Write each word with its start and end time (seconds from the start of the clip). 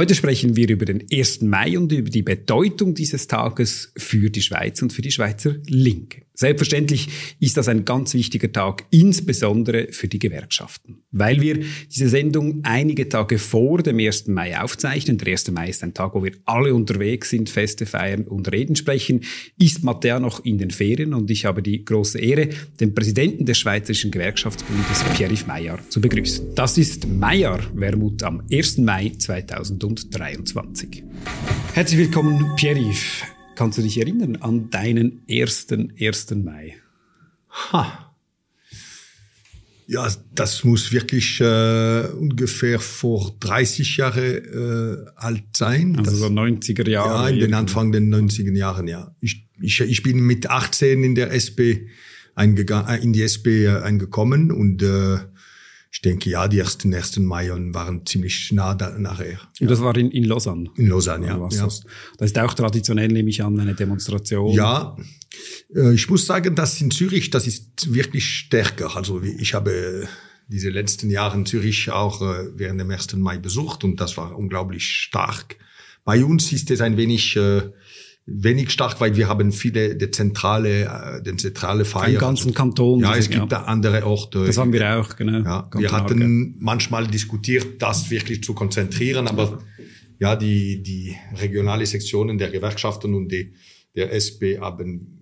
Heute 0.00 0.14
sprechen 0.14 0.56
wir 0.56 0.66
über 0.70 0.86
den 0.86 1.04
1. 1.12 1.42
Mai 1.42 1.76
und 1.76 1.92
über 1.92 2.08
die 2.08 2.22
Bedeutung 2.22 2.94
dieses 2.94 3.26
Tages 3.26 3.92
für 3.98 4.30
die 4.30 4.40
Schweiz 4.40 4.80
und 4.80 4.94
für 4.94 5.02
die 5.02 5.10
Schweizer 5.10 5.56
Linke. 5.66 6.22
Selbstverständlich 6.40 7.08
ist 7.38 7.58
das 7.58 7.68
ein 7.68 7.84
ganz 7.84 8.14
wichtiger 8.14 8.50
Tag, 8.50 8.86
insbesondere 8.90 9.88
für 9.90 10.08
die 10.08 10.18
Gewerkschaften. 10.18 11.02
Weil 11.10 11.42
wir 11.42 11.58
diese 11.94 12.08
Sendung 12.08 12.60
einige 12.62 13.10
Tage 13.10 13.36
vor 13.36 13.82
dem 13.82 13.98
1. 13.98 14.28
Mai 14.28 14.58
aufzeichnen, 14.58 15.18
der 15.18 15.32
1. 15.32 15.50
Mai 15.50 15.68
ist 15.68 15.82
ein 15.82 15.92
Tag, 15.92 16.14
wo 16.14 16.24
wir 16.24 16.32
alle 16.46 16.74
unterwegs 16.74 17.28
sind, 17.28 17.50
Feste 17.50 17.84
feiern 17.84 18.22
und 18.22 18.50
Reden 18.50 18.74
sprechen, 18.74 19.20
ist 19.58 19.84
Mattea 19.84 20.18
noch 20.18 20.42
in 20.42 20.56
den 20.56 20.70
Ferien 20.70 21.12
und 21.12 21.30
ich 21.30 21.44
habe 21.44 21.62
die 21.62 21.84
große 21.84 22.18
Ehre, 22.18 22.48
den 22.80 22.94
Präsidenten 22.94 23.44
des 23.44 23.58
Schweizerischen 23.58 24.10
Gewerkschaftsbundes, 24.10 25.04
Pierre-Yves 25.14 25.46
Meyer, 25.46 25.78
zu 25.90 26.00
begrüßen. 26.00 26.54
Das 26.54 26.78
ist 26.78 27.06
Meyer 27.06 27.60
Wermut 27.74 28.22
am 28.22 28.42
1. 28.50 28.78
Mai 28.78 29.12
2023. 29.96 31.02
Herzlich 31.74 31.98
willkommen, 31.98 32.52
Pierre-Yves. 32.56 33.22
Kannst 33.56 33.78
du 33.78 33.82
dich 33.82 33.98
erinnern 33.98 34.36
an 34.36 34.70
deinen 34.70 35.26
ersten 35.28 35.92
1. 36.00 36.30
Mai? 36.36 36.76
Ha. 37.72 38.14
Ja, 39.86 40.08
das 40.34 40.62
muss 40.62 40.92
wirklich 40.92 41.40
äh, 41.40 42.06
ungefähr 42.12 42.78
vor 42.78 43.34
30 43.40 43.96
Jahren 43.96 44.24
äh, 44.24 45.10
alt 45.16 45.44
sein. 45.56 45.96
Also 45.98 46.12
das, 46.12 46.20
so 46.20 46.26
90er 46.26 46.88
Jahre. 46.88 47.24
Ja, 47.24 47.28
in 47.28 47.40
den 47.40 47.54
Anfang 47.54 47.90
der 47.90 48.00
90er 48.00 48.56
Jahren, 48.56 48.86
ja. 48.86 49.14
Ich, 49.20 49.48
ich, 49.60 49.80
ich 49.80 50.02
bin 50.04 50.20
mit 50.20 50.48
18 50.48 51.02
in 51.02 51.14
der 51.16 51.32
SP 51.34 51.90
eingegangen, 52.36 52.88
äh, 52.88 53.02
in 53.02 53.12
die 53.12 53.22
SP 53.26 53.66
äh, 53.66 53.82
eingekommen 53.82 54.52
und 54.52 54.82
äh, 54.82 55.18
ich 55.92 56.02
denke, 56.02 56.30
ja, 56.30 56.46
die 56.46 56.58
ersten, 56.58 56.92
ersten 56.92 57.24
Mai 57.24 57.50
waren 57.50 58.06
ziemlich 58.06 58.52
nah 58.52 58.74
da, 58.74 58.96
nachher. 58.96 59.32
Ja. 59.32 59.40
Und 59.60 59.70
das 59.70 59.80
war 59.80 59.96
in, 59.96 60.10
in 60.12 60.24
Lausanne? 60.24 60.70
In 60.76 60.86
Lausanne, 60.88 61.26
ja. 61.26 61.36
ja. 61.36 61.64
Das? 61.64 61.82
das 62.16 62.30
ist 62.30 62.38
auch 62.38 62.54
traditionell, 62.54 63.08
nehme 63.08 63.28
ich 63.28 63.42
an, 63.42 63.58
eine 63.58 63.74
Demonstration. 63.74 64.52
Ja, 64.52 64.96
äh, 65.74 65.92
ich 65.92 66.08
muss 66.08 66.26
sagen, 66.26 66.54
dass 66.54 66.80
in 66.80 66.92
Zürich, 66.92 67.30
das 67.30 67.46
ist 67.46 67.92
wirklich 67.92 68.24
stärker. 68.24 68.96
Also 68.96 69.20
ich 69.22 69.54
habe 69.54 70.08
diese 70.46 70.70
letzten 70.70 71.10
Jahre 71.10 71.36
in 71.36 71.46
Zürich 71.46 71.90
auch 71.90 72.22
äh, 72.22 72.50
während 72.56 72.80
dem 72.80 72.90
1. 72.90 73.14
Mai 73.16 73.38
besucht 73.38 73.82
und 73.82 74.00
das 74.00 74.16
war 74.16 74.36
unglaublich 74.36 74.86
stark. 74.86 75.56
Bei 76.04 76.24
uns 76.24 76.52
ist 76.52 76.70
es 76.70 76.80
ein 76.80 76.96
wenig 76.96 77.36
äh, 77.36 77.62
wenig 78.30 78.70
stark, 78.70 79.00
weil 79.00 79.16
wir 79.16 79.28
haben 79.28 79.52
viele 79.52 79.96
der 79.96 80.12
zentrale, 80.12 80.84
äh, 80.84 81.22
den 81.22 81.38
zentrale 81.38 81.84
Feier. 81.84 82.14
Im 82.14 82.18
ganzen 82.18 82.54
Kanton. 82.54 83.00
Ja, 83.00 83.16
es 83.16 83.28
gibt 83.28 83.52
ja. 83.52 83.64
andere 83.64 84.06
Orte. 84.06 84.44
Das 84.44 84.56
haben 84.56 84.72
wir 84.72 84.98
auch, 84.98 85.16
genau. 85.16 85.40
Ja, 85.40 85.68
wir 85.74 85.92
hatten 85.92 86.56
manchmal 86.58 87.06
diskutiert, 87.06 87.82
das 87.82 88.10
wirklich 88.10 88.42
zu 88.42 88.54
konzentrieren, 88.54 89.26
aber 89.28 89.58
ja, 90.18 90.36
die, 90.36 90.82
die 90.82 91.16
regionale 91.40 91.86
Sektionen 91.86 92.38
der 92.38 92.50
Gewerkschaften 92.50 93.14
und 93.14 93.32
die, 93.32 93.54
der 93.96 94.12
SP 94.14 94.60
haben 94.60 95.19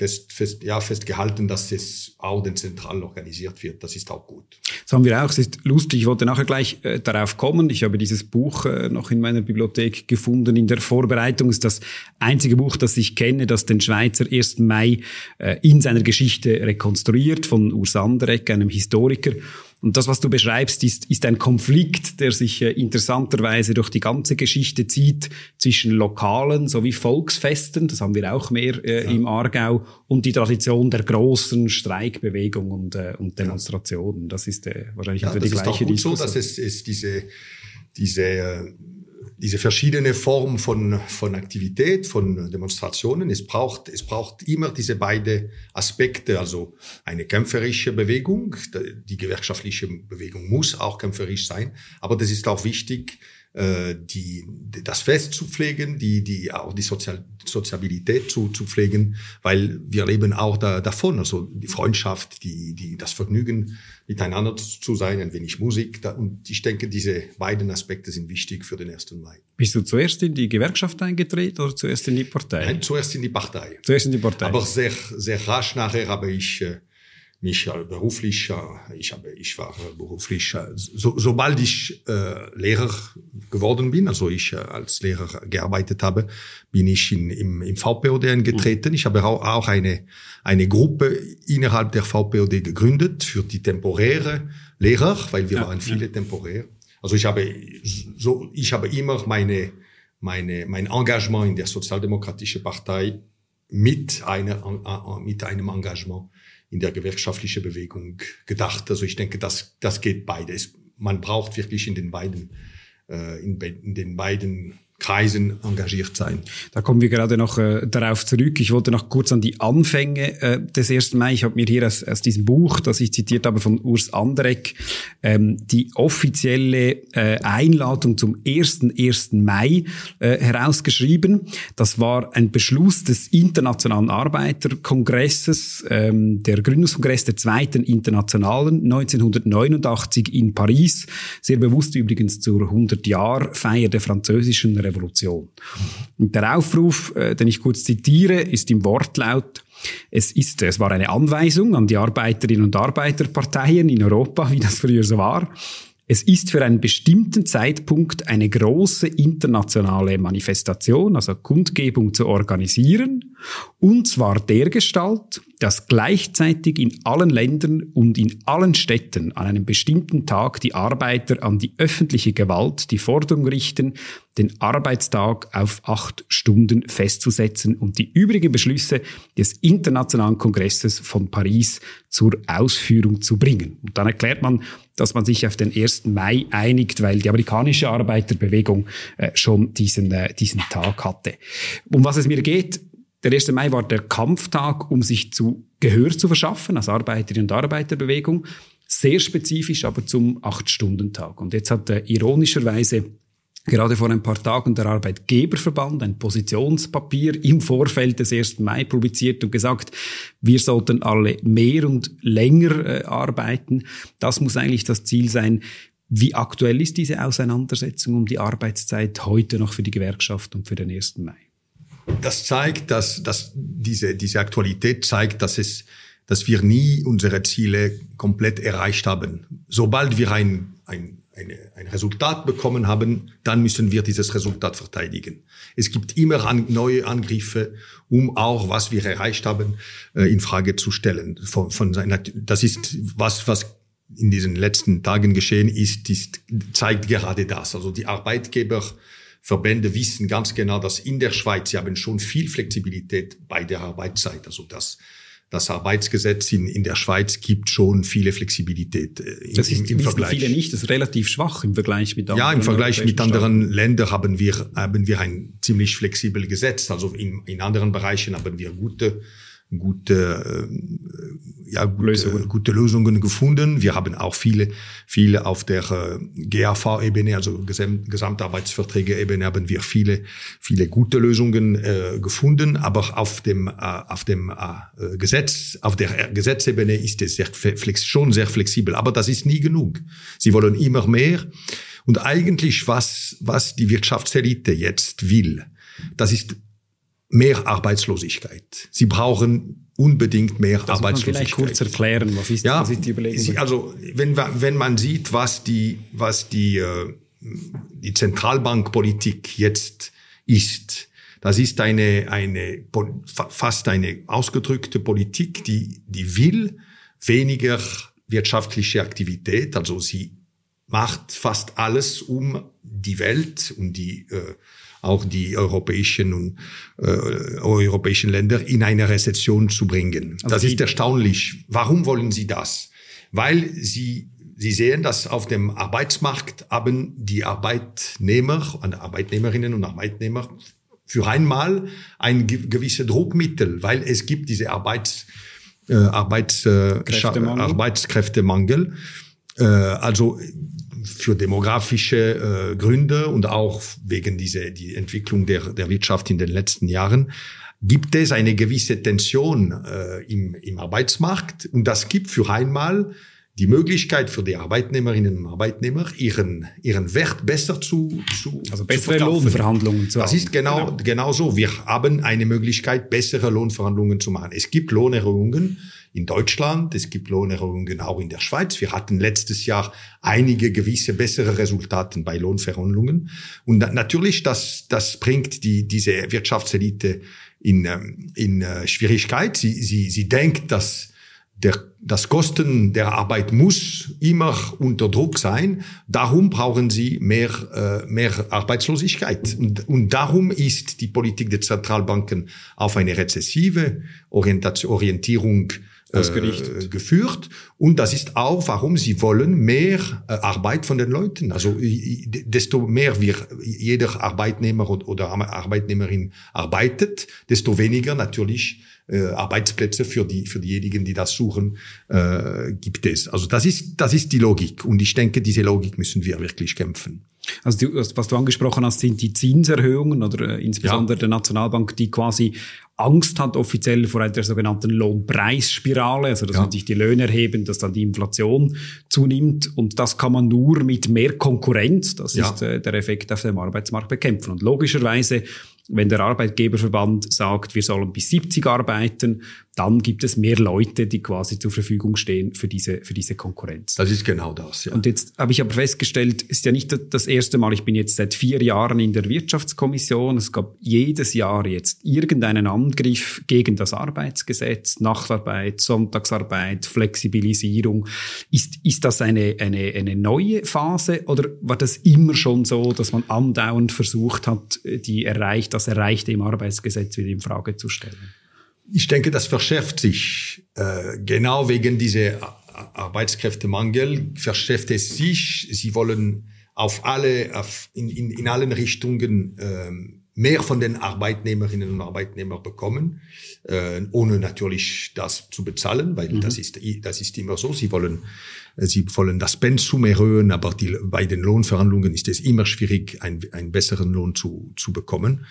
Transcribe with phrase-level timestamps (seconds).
[0.00, 3.82] fest, fest, ja, festgehalten, dass es auch den zentral organisiert wird.
[3.84, 4.44] Das ist auch gut.
[4.82, 5.28] Das haben wir auch.
[5.28, 6.00] Es ist lustig.
[6.00, 7.68] Ich wollte nachher gleich äh, darauf kommen.
[7.68, 10.56] Ich habe dieses Buch äh, noch in meiner Bibliothek gefunden.
[10.56, 11.80] In der Vorbereitung ist das
[12.18, 14.58] einzige Buch, das ich kenne, das den Schweizer 1.
[14.60, 15.00] Mai
[15.36, 19.32] äh, in seiner Geschichte rekonstruiert von Urs Anderegg, einem Historiker.
[19.80, 24.00] Und das, was du beschreibst, ist, ist ein Konflikt, der sich äh, interessanterweise durch die
[24.00, 29.10] ganze Geschichte zieht zwischen lokalen sowie Volksfesten, das haben wir auch mehr äh, ja.
[29.10, 34.28] im Aargau, und die Tradition der großen Streikbewegung und, äh, und Demonstrationen.
[34.28, 36.16] Das ist äh, wahrscheinlich ja, die gleiche ist auch gut Diskussion.
[36.16, 37.24] so, dass es, es diese,
[37.96, 38.74] diese äh,
[39.40, 43.30] diese verschiedene Form von, von Aktivität, von Demonstrationen.
[43.30, 48.54] Es braucht, es braucht immer diese beiden Aspekte, also eine kämpferische Bewegung.
[49.08, 51.72] Die gewerkschaftliche Bewegung muss auch kämpferisch sein.
[52.00, 53.18] Aber das ist auch wichtig,
[53.52, 54.46] die,
[54.84, 60.06] das Fest zu pflegen, die, die, auch die Sozial, Soziabilität zu, zu pflegen, weil wir
[60.06, 65.32] leben auch da, davon, also die Freundschaft, die, die, das Vergnügen, miteinander zu sein, ein
[65.32, 66.00] wenig Musik.
[66.02, 69.12] Da, und ich denke, diese beiden Aspekte sind wichtig für den 1.
[69.12, 69.40] Mai.
[69.56, 72.64] Bist du zuerst in die Gewerkschaft eingetreten oder zuerst in die Partei?
[72.64, 73.78] Nein, zuerst in die Partei.
[73.82, 74.46] Zuerst in die Partei.
[74.46, 76.78] Aber sehr, sehr rasch nachher habe ich äh,
[77.40, 78.52] mich äh, beruflich,
[78.98, 82.90] ich habe, ich war beruflich, so, sobald ich äh, Lehrer
[83.50, 86.26] geworden bin, also ich äh, als Lehrer gearbeitet habe,
[86.70, 88.92] bin ich in, im, im VPOD eingetreten.
[88.92, 90.04] Ich habe auch, auch eine,
[90.44, 96.06] eine Gruppe innerhalb der VPOD gegründet für die temporäre Lehrer, weil wir ja, waren viele
[96.06, 96.12] ja.
[96.12, 96.64] temporär.
[97.02, 97.54] Also ich habe,
[98.18, 99.72] so, ich habe immer meine,
[100.20, 103.20] meine, mein Engagement in der Sozialdemokratischen Partei
[103.70, 106.28] mit einer, mit einem Engagement
[106.70, 108.90] in der gewerkschaftlichen Bewegung gedacht.
[108.90, 110.74] Also ich denke, das, das geht beides.
[110.96, 112.50] Man braucht wirklich in den beiden,
[113.08, 116.40] äh, in, in den beiden Kreisen engagiert sein.
[116.72, 118.60] Da kommen wir gerade noch äh, darauf zurück.
[118.60, 121.14] Ich wollte noch kurz an die Anfänge äh, des 1.
[121.14, 121.32] Mai.
[121.32, 124.74] Ich habe mir hier aus, aus diesem Buch, das ich zitiert habe von Urs Anderegg,
[125.22, 128.80] ähm, die offizielle äh, Einladung zum 1.
[128.96, 129.32] 1.
[129.32, 129.84] Mai
[130.18, 131.46] äh, herausgeschrieben.
[131.76, 140.54] Das war ein Beschluss des Internationalen Arbeiterkongresses, ähm, der Gründungskongress der Zweiten Internationalen 1989 in
[140.54, 141.06] Paris.
[141.40, 145.48] Sehr bewusst übrigens zur 100-Jahr-Feier der französischen Revolution Revolution.
[146.18, 149.64] Und der Aufruf, äh, den ich kurz zitiere, ist im Wortlaut,
[150.10, 154.78] es ist, es war eine Anweisung an die Arbeiterinnen und Arbeiterparteien in Europa, wie das
[154.78, 155.50] früher so war.
[156.06, 163.29] Es ist für einen bestimmten Zeitpunkt eine große internationale Manifestation, also Kundgebung zu organisieren,
[163.78, 170.24] und zwar dergestalt, dass gleichzeitig in allen Ländern und in allen Städten an einem bestimmten
[170.26, 173.94] Tag die Arbeiter an die öffentliche Gewalt die Forderung richten,
[174.38, 179.02] den Arbeitstag auf acht Stunden festzusetzen und die übrigen Beschlüsse
[179.36, 183.78] des Internationalen Kongresses von Paris zur Ausführung zu bringen.
[183.82, 184.62] Und dann erklärt man,
[184.96, 186.06] dass man sich auf den 1.
[186.06, 188.86] Mai einigt, weil die amerikanische Arbeiterbewegung
[189.18, 191.34] äh, schon diesen, äh, diesen Tag hatte.
[191.92, 192.80] Um was es mir geht,
[193.22, 193.52] der 1.
[193.52, 198.46] Mai war der Kampftag, um sich zu Gehör zu verschaffen als Arbeiterinnen und Arbeiterbewegung.
[198.86, 201.40] Sehr spezifisch, aber zum Acht-Stunden-Tag.
[201.40, 203.04] Und jetzt hat äh, ironischerweise
[203.66, 208.58] gerade vor ein paar Tagen der Arbeitgeberverband ein Positionspapier im Vorfeld des 1.
[208.58, 209.92] Mai publiziert und gesagt,
[210.40, 213.84] wir sollten alle mehr und länger äh, arbeiten.
[214.18, 215.62] Das muss eigentlich das Ziel sein.
[216.08, 220.74] Wie aktuell ist diese Auseinandersetzung um die Arbeitszeit heute noch für die Gewerkschaft und für
[220.74, 221.18] den 1.
[221.18, 221.49] Mai?
[222.20, 225.84] Das zeigt, dass, dass diese, diese Aktualität zeigt, dass es
[226.26, 229.64] dass wir nie unsere Ziele komplett erreicht haben.
[229.66, 235.42] Sobald wir ein, ein eine, ein Resultat bekommen haben, dann müssen wir dieses Resultat verteidigen.
[235.76, 237.74] Es gibt immer an, neue Angriffe,
[238.08, 239.74] um auch was wir erreicht haben
[240.14, 241.38] äh, in Frage zu stellen.
[241.42, 243.76] Von, von seiner, das ist was, was
[244.16, 246.40] in diesen letzten Tagen geschehen ist, ist
[246.72, 247.74] zeigt gerade das.
[247.74, 248.06] Also die
[249.40, 253.80] Arbeitgeberverbände wissen ganz genau, dass in der Schweiz sie haben schon viel Flexibilität bei der
[253.80, 254.46] Arbeitszeit.
[254.46, 254.98] Also das
[255.52, 259.98] das Arbeitsgesetz in, in der Schweiz gibt schon viele Flexibilität äh, im, das ist, im,
[259.98, 260.30] im Vergleich.
[260.30, 262.50] viele nicht, das ist relativ schwach im Vergleich mit anderen.
[262.50, 266.88] Ja, im Vergleich mit anderen Ländern haben wir, haben wir ein ziemlich flexibel Gesetz.
[266.92, 269.22] Also in, in anderen Bereichen haben wir gute
[269.78, 272.48] gute, äh, ja, gute, Lösungen.
[272.48, 273.82] gute Lösungen gefunden.
[273.82, 274.70] Wir haben auch viele,
[275.06, 276.18] viele auf der äh,
[276.48, 280.24] GAV-Ebene, also Gesam Gesamtarbeitsverträge-Ebene, haben wir viele,
[280.60, 282.76] viele gute Lösungen äh, gefunden.
[282.76, 288.04] Aber auf dem, äh, auf dem äh, Gesetz, auf der Gesetzebene ist es sehr flex
[288.04, 288.94] schon sehr flexibel.
[288.94, 290.00] Aber das ist nie genug.
[290.38, 291.46] Sie wollen immer mehr.
[292.06, 295.64] Und eigentlich, was, was die Wirtschaftselite jetzt will,
[296.16, 296.56] das ist
[297.30, 298.88] mehr Arbeitslosigkeit.
[298.90, 301.36] Sie brauchen unbedingt mehr das Arbeitslosigkeit.
[301.36, 303.56] vielleicht kurz erklären, was ist, ja, was ist die Überlegung?
[303.56, 310.12] Also wenn, wenn man sieht, was die, was die, äh, die Zentralbankpolitik jetzt
[310.44, 311.08] ist,
[311.40, 312.84] das ist eine, eine,
[313.26, 316.78] fast eine ausgedrückte Politik, die, die will
[317.24, 317.78] weniger
[318.26, 320.32] wirtschaftliche Aktivität, also sie
[320.86, 324.54] macht fast alles, um die Welt, um die äh,
[325.02, 326.58] auch die europäischen und
[326.98, 327.06] äh,
[327.58, 330.36] europäischen Länder in eine Rezession zu bringen.
[330.42, 331.64] Also das ist erstaunlich.
[331.68, 332.90] Warum wollen sie das?
[333.32, 334.30] Weil sie
[334.60, 340.50] Sie sehen, dass auf dem Arbeitsmarkt haben die Arbeitnehmer und Arbeitnehmerinnen und Arbeitnehmer
[341.06, 341.88] für einmal
[342.18, 345.26] ein gewisses Druckmittel, weil es gibt diese Arbeits,
[345.88, 347.64] äh, Arbeits, äh, Kräftemangel.
[347.64, 348.92] Arbeitskräftemangel.
[349.56, 350.38] Äh, also
[351.04, 356.48] für demografische äh, Gründe und auch wegen dieser die Entwicklung der, der Wirtschaft in den
[356.48, 357.32] letzten Jahren
[357.82, 363.12] gibt es eine gewisse Tension äh, im, im Arbeitsmarkt und das gibt für einmal
[363.58, 369.18] die Möglichkeit für die Arbeitnehmerinnen und Arbeitnehmer, ihren, ihren Wert besser zu, zu Also bessere
[369.18, 370.38] zu Lohnverhandlungen zu Das haben.
[370.38, 371.56] ist genau, genau, genau so.
[371.56, 374.50] Wir haben eine Möglichkeit, bessere Lohnverhandlungen zu machen.
[374.54, 375.76] Es gibt Lohnerhöhungen,
[376.12, 378.80] in Deutschland, es gibt Lohnerhöhungen auch in der Schweiz.
[378.80, 379.92] Wir hatten letztes Jahr
[380.22, 383.30] einige gewisse bessere Resultate bei Lohnverhandlungen.
[383.64, 387.20] Und natürlich, das, das bringt die, diese Wirtschaftselite
[387.60, 389.56] in, ähm, in äh, Schwierigkeit.
[389.56, 391.10] Sie, sie, sie denkt, dass
[391.62, 395.84] der, das Kosten der Arbeit muss immer unter Druck sein.
[396.08, 397.50] Darum brauchen sie mehr,
[398.04, 399.56] äh, mehr Arbeitslosigkeit.
[399.58, 405.72] Und, und darum ist die Politik der Zentralbanken auf eine rezessive Orientierung
[406.12, 407.48] äh, geführt.
[407.78, 411.52] Und das ist auch, warum sie wollen mehr äh, Arbeit von den Leuten.
[411.52, 420.24] Also desto mehr wir jeder Arbeitnehmer oder Arbeitnehmerin arbeitet, desto weniger natürlich äh, Arbeitsplätze für
[420.24, 421.76] die für diejenigen, die das suchen,
[422.08, 423.28] äh, gibt es.
[423.28, 424.84] Also das ist das ist die Logik.
[424.84, 427.22] Und ich denke, diese Logik müssen wir wirklich kämpfen.
[427.64, 431.20] Also die, was du angesprochen hast, sind die Zinserhöhungen oder äh, insbesondere ja.
[431.20, 432.54] der Nationalbank, die quasi
[433.00, 436.70] Angst hat offiziell vor einer sogenannten Lohnpreisspirale, also dass ja.
[436.70, 438.76] sich die Löhne erheben, dass dann die Inflation
[439.08, 442.50] zunimmt und das kann man nur mit mehr Konkurrenz, das ja.
[442.50, 444.52] ist äh, der Effekt auf dem Arbeitsmarkt bekämpfen.
[444.52, 445.44] Und logischerweise
[445.88, 449.42] wenn der Arbeitgeberverband sagt, wir sollen bis 70 arbeiten,
[449.76, 453.94] dann gibt es mehr Leute, die quasi zur Verfügung stehen für diese, für diese Konkurrenz.
[453.94, 454.92] Das ist genau das, ja.
[454.92, 458.16] Und jetzt habe ich aber festgestellt, ist ja nicht das erste Mal, ich bin jetzt
[458.16, 463.94] seit vier Jahren in der Wirtschaftskommission, es gab jedes Jahr jetzt irgendeinen Angriff gegen das
[463.94, 468.08] Arbeitsgesetz, Nachtarbeit, Sonntagsarbeit, Flexibilisierung.
[468.50, 473.12] Ist, ist das eine, eine, eine neue Phase oder war das immer schon so, dass
[473.12, 478.34] man andauernd versucht hat, die erreicht, das Erreichte im Arbeitsgesetz wieder in Frage zu stellen?
[478.92, 480.64] Ich denke, das verschärft sich.
[480.74, 482.40] Äh, genau wegen dieser
[482.94, 485.68] Arbeitskräftemangel verschärft es sich.
[485.70, 489.90] Sie wollen auf alle, auf, in, in, in allen Richtungen äh,
[490.34, 493.20] mehr von den Arbeitnehmerinnen und Arbeitnehmern bekommen,
[493.64, 496.40] äh, ohne natürlich das zu bezahlen, weil mhm.
[496.40, 497.72] das ist das ist immer so.
[497.72, 498.20] Sie wollen
[498.76, 503.40] Sie wollen das Pensum erhöhen, aber die, bei den Lohnverhandlungen ist es immer schwierig, ein,
[503.52, 505.44] einen besseren Lohn zu, zu bekommen.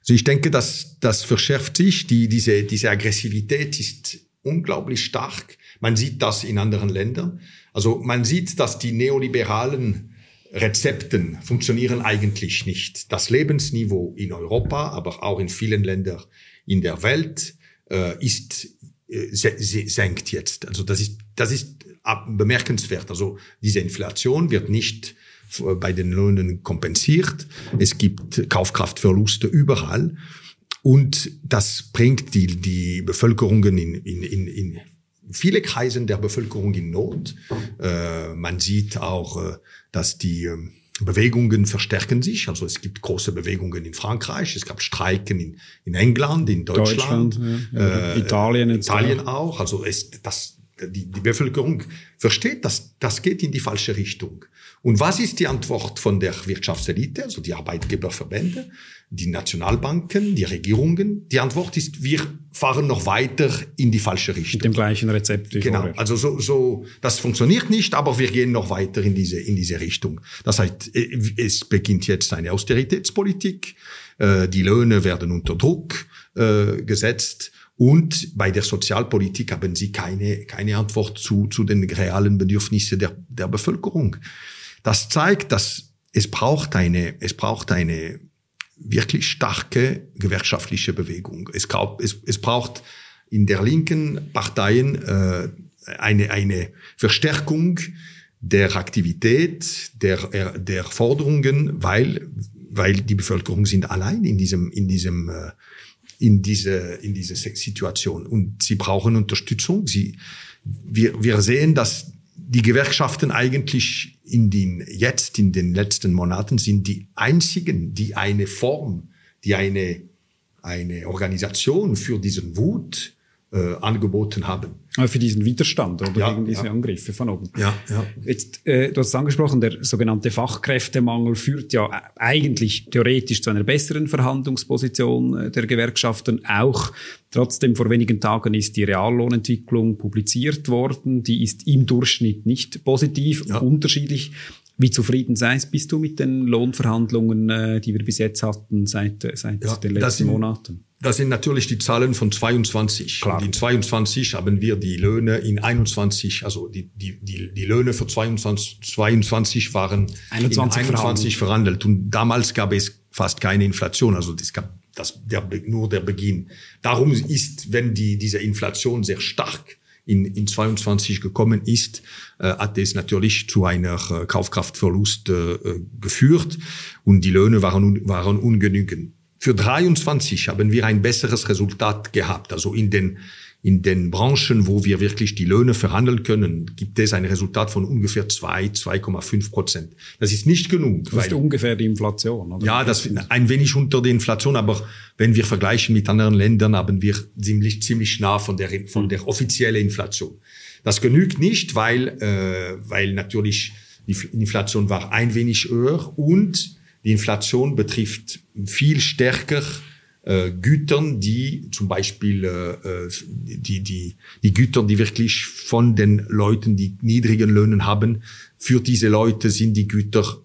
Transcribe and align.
Also 0.00 0.14
ich 0.14 0.24
denke, 0.24 0.50
dass 0.50 0.98
das 1.00 1.24
verschärft 1.24 1.76
sich. 1.76 2.06
Die, 2.06 2.28
diese, 2.28 2.62
diese 2.64 2.90
Aggressivität 2.90 3.78
ist 3.78 4.18
unglaublich 4.42 5.04
stark. 5.04 5.58
Man 5.80 5.96
sieht 5.96 6.22
das 6.22 6.44
in 6.44 6.58
anderen 6.58 6.88
Ländern. 6.88 7.40
Also 7.72 7.98
man 7.98 8.24
sieht, 8.24 8.58
dass 8.60 8.78
die 8.78 8.92
neoliberalen 8.92 10.14
Rezepten 10.52 11.38
funktionieren 11.42 12.02
eigentlich 12.02 12.64
nicht. 12.64 13.10
Das 13.12 13.28
Lebensniveau 13.28 14.14
in 14.16 14.32
Europa, 14.32 14.90
aber 14.90 15.22
auch 15.24 15.40
in 15.40 15.48
vielen 15.48 15.82
Ländern 15.82 16.22
in 16.64 16.80
der 16.80 17.02
Welt 17.02 17.56
äh, 17.90 18.24
ist 18.24 18.68
äh, 19.08 19.28
senkt 19.32 20.30
jetzt. 20.30 20.68
Also 20.68 20.84
das 20.84 21.00
ist 21.00 21.18
das 21.34 21.50
ist 21.50 21.84
bemerkenswert. 22.28 23.10
Also 23.10 23.38
diese 23.62 23.80
Inflation 23.80 24.50
wird 24.50 24.68
nicht 24.68 25.16
bei 25.80 25.92
den 25.92 26.12
Löhnen 26.12 26.62
kompensiert. 26.62 27.46
Es 27.78 27.98
gibt 27.98 28.48
Kaufkraftverluste 28.48 29.46
überall. 29.46 30.16
Und 30.82 31.30
das 31.42 31.90
bringt 31.92 32.34
die, 32.34 32.46
die 32.46 33.02
Bevölkerungen 33.02 33.78
in, 33.78 33.94
in, 33.94 34.22
in, 34.22 34.46
in 34.46 34.80
viele 35.30 35.62
Kreisen 35.62 36.06
der 36.06 36.18
Bevölkerung 36.18 36.74
in 36.74 36.90
Not. 36.90 37.34
Äh, 37.80 38.34
man 38.34 38.60
sieht 38.60 38.98
auch, 38.98 39.42
äh, 39.42 39.56
dass 39.92 40.18
die 40.18 40.44
äh, 40.44 40.56
Bewegungen 41.00 41.66
verstärken 41.66 42.22
sich. 42.22 42.48
Also 42.48 42.66
es 42.66 42.80
gibt 42.80 43.00
große 43.00 43.32
Bewegungen 43.32 43.84
in 43.84 43.94
Frankreich, 43.94 44.54
es 44.56 44.64
gab 44.64 44.80
Streiken 44.82 45.40
in, 45.40 45.58
in 45.84 45.94
England, 45.94 46.48
in 46.50 46.64
Deutschland, 46.64 47.36
Deutschland 47.36 47.68
ja. 47.72 48.14
Äh, 48.14 48.18
Italien, 48.18 48.70
Italien 48.70 49.20
auch. 49.20 49.60
Also 49.60 49.84
es, 49.84 50.10
das, 50.22 50.58
die, 50.80 51.10
die 51.10 51.20
Bevölkerung 51.20 51.82
versteht, 52.18 52.64
dass 52.64 52.96
das 52.98 53.22
geht 53.22 53.42
in 53.42 53.52
die 53.52 53.60
falsche 53.60 53.96
Richtung. 53.96 54.44
Und 54.84 55.00
was 55.00 55.18
ist 55.18 55.40
die 55.40 55.46
Antwort 55.46 55.98
von 55.98 56.20
der 56.20 56.34
Wirtschaftselite, 56.44 57.24
also 57.24 57.40
die 57.40 57.54
Arbeitgeberverbände, 57.54 58.68
die 59.08 59.28
Nationalbanken, 59.28 60.34
die 60.34 60.44
Regierungen? 60.44 61.26
Die 61.30 61.40
Antwort 61.40 61.78
ist, 61.78 62.02
wir 62.02 62.20
fahren 62.52 62.86
noch 62.86 63.06
weiter 63.06 63.50
in 63.78 63.90
die 63.90 63.98
falsche 63.98 64.36
Richtung. 64.36 64.58
Mit 64.58 64.64
dem 64.66 64.72
gleichen 64.74 65.08
Rezept. 65.08 65.54
Wie 65.54 65.60
genau. 65.60 65.80
Vorher. 65.80 65.98
Also 65.98 66.16
so, 66.16 66.38
so, 66.38 66.84
das 67.00 67.18
funktioniert 67.18 67.70
nicht, 67.70 67.94
aber 67.94 68.18
wir 68.18 68.30
gehen 68.30 68.52
noch 68.52 68.68
weiter 68.68 69.02
in 69.02 69.14
diese, 69.14 69.40
in 69.40 69.56
diese 69.56 69.80
Richtung. 69.80 70.20
Das 70.44 70.58
heißt, 70.58 70.90
es 70.94 71.64
beginnt 71.64 72.06
jetzt 72.06 72.34
eine 72.34 72.52
Austeritätspolitik. 72.52 73.76
Äh, 74.18 74.50
die 74.50 74.62
Löhne 74.62 75.02
werden 75.02 75.32
unter 75.32 75.56
Druck 75.56 76.04
äh, 76.36 76.82
gesetzt. 76.82 77.52
Und 77.76 78.36
bei 78.36 78.50
der 78.50 78.62
Sozialpolitik 78.62 79.50
haben 79.50 79.74
sie 79.76 79.92
keine, 79.92 80.44
keine 80.44 80.76
Antwort 80.76 81.18
zu, 81.18 81.46
zu 81.46 81.64
den 81.64 81.84
realen 81.84 82.36
Bedürfnissen 82.36 82.98
der, 82.98 83.16
der 83.30 83.48
Bevölkerung. 83.48 84.18
Das 84.84 85.08
zeigt, 85.08 85.50
dass 85.50 85.94
es 86.12 86.30
braucht 86.30 86.76
eine, 86.76 87.20
es 87.20 87.34
braucht 87.34 87.72
eine 87.72 88.20
wirklich 88.76 89.28
starke 89.28 90.08
gewerkschaftliche 90.14 90.92
Bewegung. 90.92 91.50
Es, 91.52 91.66
es, 92.00 92.16
es 92.24 92.38
braucht 92.38 92.84
in 93.30 93.46
der 93.46 93.62
linken 93.62 94.30
Parteien 94.32 95.02
äh, 95.02 95.48
eine, 95.98 96.30
eine 96.30 96.70
Verstärkung 96.96 97.80
der 98.40 98.76
Aktivität, 98.76 99.90
der, 100.02 100.58
der 100.58 100.84
Forderungen, 100.84 101.82
weil, 101.82 102.28
weil 102.70 102.94
die 102.94 103.14
Bevölkerung 103.14 103.64
sind 103.64 103.90
allein 103.90 104.22
in 104.24 104.36
diesem, 104.36 104.70
in 104.70 104.86
diesem, 104.86 105.30
äh, 105.30 105.50
in 106.18 106.42
diese, 106.42 106.76
in 107.00 107.14
diese 107.14 107.36
Situation. 107.36 108.26
Und 108.26 108.62
sie 108.62 108.74
brauchen 108.74 109.16
Unterstützung. 109.16 109.86
Sie, 109.86 110.18
wir, 110.64 111.24
wir 111.24 111.40
sehen, 111.40 111.74
dass 111.74 112.13
die 112.46 112.62
Gewerkschaften 112.62 113.30
eigentlich 113.30 114.18
in 114.24 114.50
den, 114.50 114.84
jetzt 114.88 115.38
in 115.38 115.52
den 115.52 115.74
letzten 115.74 116.12
Monaten 116.12 116.58
sind 116.58 116.86
die 116.86 117.08
einzigen, 117.14 117.94
die 117.94 118.16
eine 118.16 118.46
Form, 118.46 119.08
die 119.44 119.54
eine, 119.54 120.02
eine 120.62 121.08
Organisation 121.08 121.96
für 121.96 122.18
diesen 122.18 122.56
Wut 122.56 123.13
äh, 123.54 123.76
angeboten 123.80 124.48
haben. 124.48 124.70
Für 125.06 125.18
diesen 125.18 125.44
Widerstand 125.44 126.02
oder 126.02 126.18
ja, 126.18 126.32
gegen 126.32 126.44
diese 126.44 126.66
ja. 126.66 126.70
Angriffe 126.70 127.12
von 127.12 127.28
oben. 127.28 127.50
Ja, 127.56 127.74
ja. 127.88 128.04
Jetzt, 128.22 128.64
äh, 128.64 128.92
du 128.92 129.00
hast 129.00 129.08
es 129.08 129.14
angesprochen, 129.14 129.60
der 129.60 129.78
sogenannte 129.84 130.30
Fachkräftemangel 130.30 131.34
führt 131.34 131.72
ja 131.72 131.88
eigentlich 132.16 132.86
theoretisch 132.90 133.42
zu 133.42 133.50
einer 133.50 133.64
besseren 133.64 134.06
Verhandlungsposition 134.06 135.38
äh, 135.38 135.50
der 135.50 135.66
Gewerkschaften. 135.66 136.44
Auch 136.46 136.92
trotzdem 137.30 137.74
vor 137.76 137.90
wenigen 137.90 138.20
Tagen 138.20 138.54
ist 138.54 138.76
die 138.76 138.84
Reallohnentwicklung 138.84 139.98
publiziert 139.98 140.68
worden. 140.68 141.22
Die 141.22 141.42
ist 141.42 141.66
im 141.66 141.86
Durchschnitt 141.86 142.46
nicht 142.46 142.84
positiv, 142.84 143.44
ja. 143.46 143.58
unterschiedlich. 143.58 144.32
Wie 144.76 144.90
zufrieden 144.90 145.36
seist 145.36 145.70
bist 145.70 145.92
du 145.92 145.98
mit 145.98 146.18
den 146.18 146.42
Lohnverhandlungen, 146.46 147.48
äh, 147.48 147.80
die 147.80 147.92
wir 147.92 148.04
bis 148.04 148.18
jetzt 148.18 148.42
hatten 148.42 148.86
seit, 148.86 149.22
seit 149.34 149.64
ja, 149.64 149.76
den 149.76 149.94
letzten 149.94 150.26
Monaten? 150.26 150.84
Das 151.00 151.18
sind 151.18 151.28
natürlich 151.28 151.66
die 151.66 151.78
Zahlen 151.78 152.14
von 152.14 152.32
22. 152.32 153.20
Klar. 153.20 153.38
Und 153.38 153.44
in 153.44 153.52
22 153.52 154.34
haben 154.34 154.60
wir 154.60 154.76
die 154.76 154.96
Löhne 154.96 155.36
in 155.36 155.58
21, 155.58 156.44
also 156.44 156.66
die, 156.66 156.90
die, 156.94 157.20
die, 157.20 157.52
die 157.52 157.64
Löhne 157.66 157.92
für 157.92 158.06
22, 158.06 158.80
22 158.82 159.74
waren 159.74 160.06
21 160.30 160.56
in 160.56 160.88
21 160.88 161.36
verhandelt. 161.36 161.36
verhandelt. 161.36 161.84
Und 161.84 162.10
damals 162.10 162.54
gab 162.54 162.72
es 162.72 163.02
fast 163.10 163.40
keine 163.40 163.64
Inflation, 163.64 164.16
also 164.16 164.32
das 164.32 164.52
gab 164.52 164.76
das, 164.94 165.20
der, 165.26 165.46
nur 165.66 165.88
der 165.88 166.00
Beginn. 166.00 166.50
Darum 166.82 167.12
ist, 167.12 167.72
wenn 167.72 167.94
die, 167.94 168.16
diese 168.16 168.38
Inflation 168.38 169.04
sehr 169.04 169.20
stark 169.20 169.78
in, 170.06 170.24
in 170.24 170.46
22 170.46 171.20
gekommen 171.20 171.62
ist, 171.64 172.02
äh, 172.38 172.48
hat 172.48 172.78
es 172.78 172.94
natürlich 172.94 173.48
zu 173.48 173.64
einer 173.64 173.98
äh, 174.10 174.26
Kaufkraftverlust 174.26 175.28
äh, 175.28 175.58
geführt 176.00 176.58
und 177.04 177.22
die 177.22 177.30
Löhne 177.30 177.62
waren, 177.62 178.06
waren 178.06 178.38
ungenügend. 178.38 179.12
Für 179.38 179.54
23 179.54 180.48
haben 180.48 180.72
wir 180.72 180.86
ein 180.86 181.02
besseres 181.02 181.48
Resultat 181.48 182.12
gehabt. 182.12 182.52
Also 182.52 182.72
in 182.72 182.90
den, 182.90 183.18
in 183.64 183.80
den 183.80 184.10
Branchen, 184.10 184.66
wo 184.66 184.84
wir 184.84 185.00
wirklich 185.00 185.36
die 185.36 185.46
Löhne 185.46 185.72
verhandeln 185.72 186.22
können, 186.22 186.76
gibt 186.76 186.98
es 186.98 187.14
ein 187.14 187.24
Resultat 187.24 187.70
von 187.70 187.86
ungefähr 187.86 188.28
2, 188.28 188.66
2,5 188.66 189.50
Prozent. 189.50 189.96
Das 190.20 190.32
ist 190.32 190.46
nicht 190.46 190.68
genug. 190.68 191.10
Das 191.10 191.28
ist 191.28 191.32
ungefähr 191.32 191.74
die 191.74 191.86
Inflation, 191.86 192.52
oder? 192.52 192.66
Ja, 192.66 192.84
das 192.84 193.08
ein 193.30 193.48
wenig 193.48 193.74
unter 193.74 194.02
der 194.02 194.12
Inflation, 194.12 194.56
aber 194.56 194.86
wenn 195.16 195.34
wir 195.34 195.46
vergleichen 195.46 195.94
mit 195.94 196.10
anderen 196.10 196.34
Ländern, 196.34 196.76
haben 196.76 197.00
wir 197.00 197.16
ziemlich, 197.40 197.80
ziemlich 197.80 198.20
nah 198.20 198.38
von 198.38 198.58
der, 198.58 198.86
von 198.86 199.08
der 199.08 199.26
offiziellen 199.26 199.80
Inflation. 199.80 200.36
Das 200.82 201.00
genügt 201.00 201.38
nicht, 201.38 201.74
weil, 201.74 202.08
äh, 202.20 202.76
weil 202.86 203.14
natürlich 203.14 203.72
die 204.06 204.14
Inflation 204.34 204.90
war 204.90 205.10
ein 205.10 205.34
wenig 205.34 205.70
höher 205.70 206.18
und 206.18 206.76
die 207.02 207.12
Inflation 207.12 207.76
betrifft 207.76 208.40
viel 208.66 209.00
stärker 209.00 209.62
äh, 210.24 210.50
Gütern, 210.50 211.20
die 211.20 211.68
zum 211.70 211.88
Beispiel 211.88 212.44
äh, 212.44 212.70
äh, 212.72 213.08
die, 213.26 213.80
die, 213.80 214.16
die 214.42 214.54
Güter, 214.54 214.82
die 214.82 214.98
wirklich 214.98 215.46
von 215.46 215.96
den 215.96 216.26
Leuten, 216.28 216.76
die 216.76 216.96
niedrigen 217.02 217.50
Löhnen 217.50 217.84
haben, 217.84 218.22
für 218.58 218.80
diese 218.80 219.08
Leute 219.08 219.50
sind 219.50 219.76
die 219.76 219.88
Güter 219.88 220.43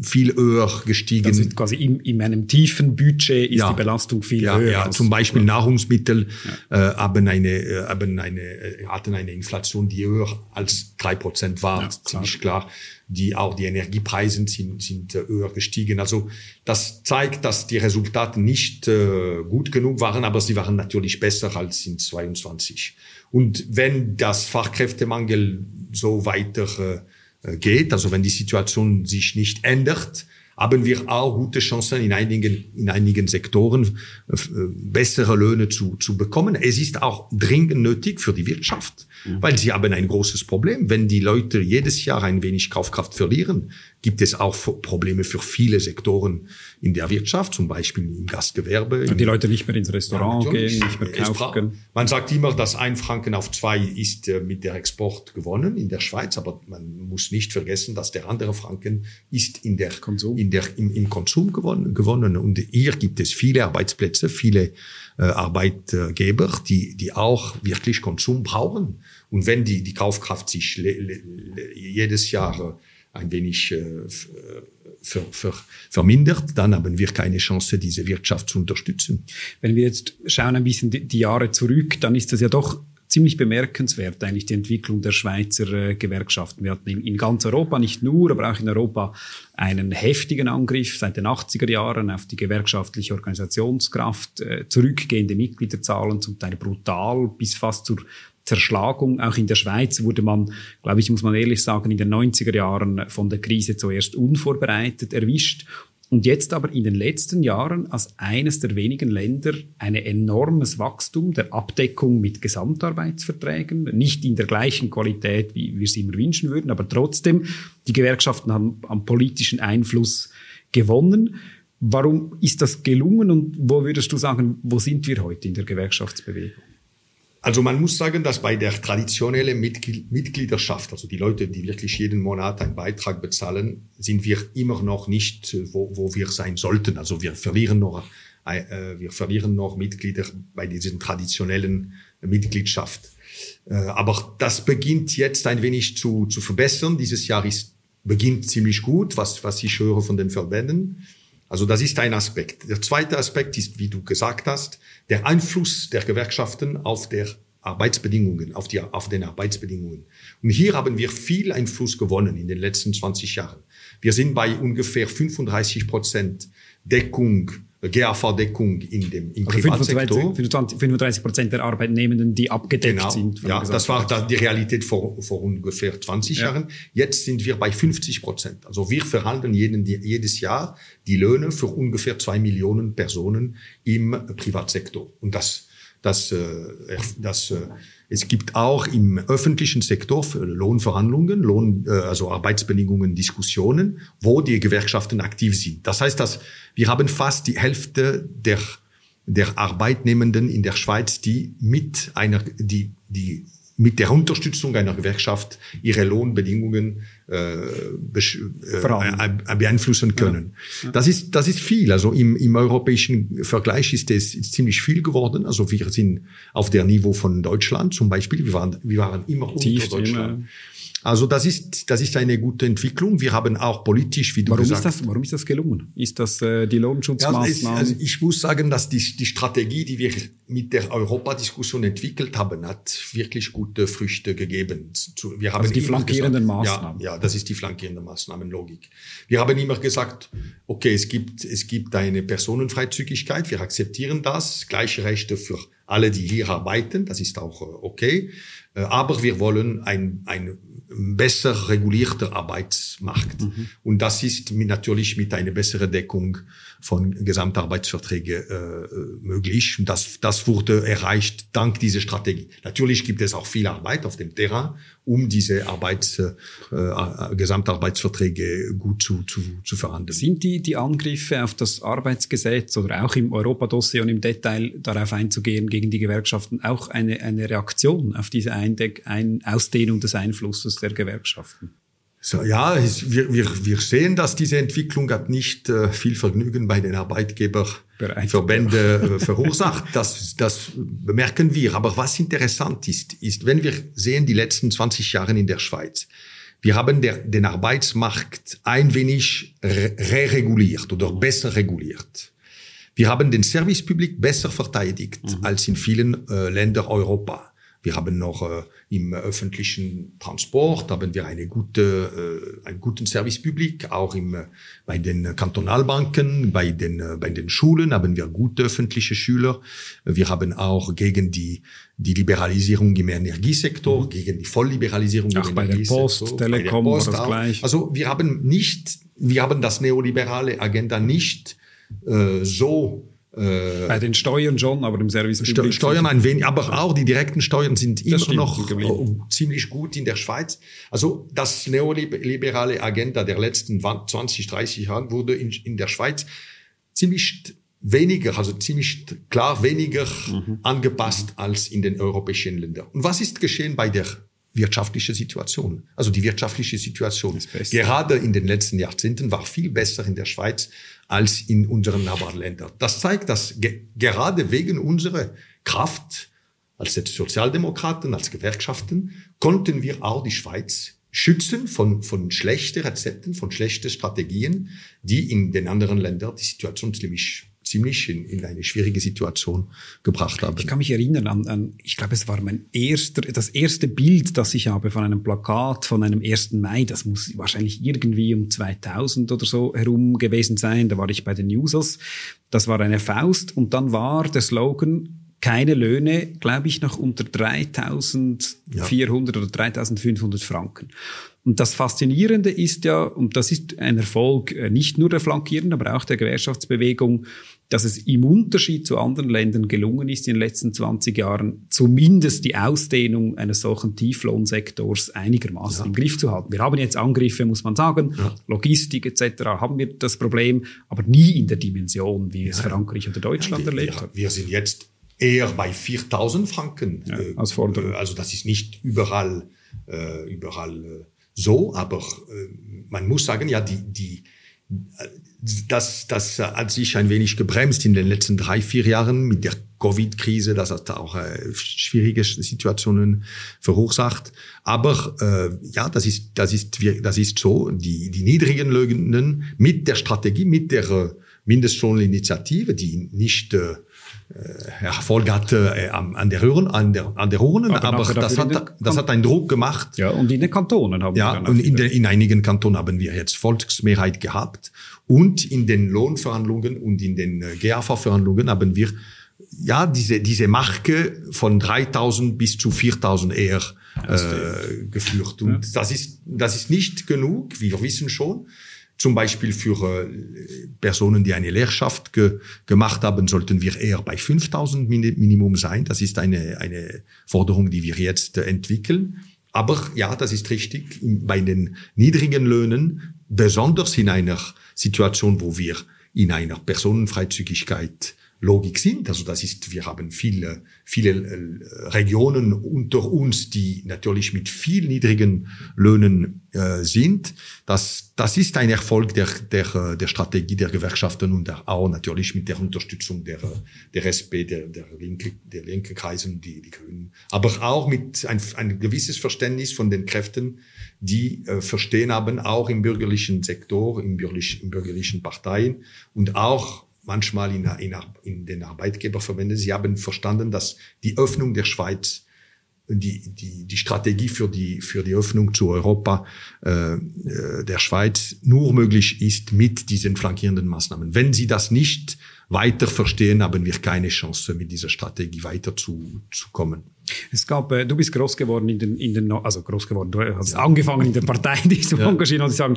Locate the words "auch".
13.34-13.54, 31.08-31.36, 37.00-37.28, 44.34-44.56, 67.12-67.56, 88.50-88.60, 99.20-99.36, 188.54-188.86, 223.56-223.84, 247.38-247.62, 263.34-263.46, 273.04-273.16, 276.62-276.88, 313.92-314.14, 320.52-320.96, 336.78-336.92, 370.02-370.22, 405.94-406.04, 440.90-441.14, 511.68-511.88, 517.62-517.88, 522.38-522.70, 526.36-526.87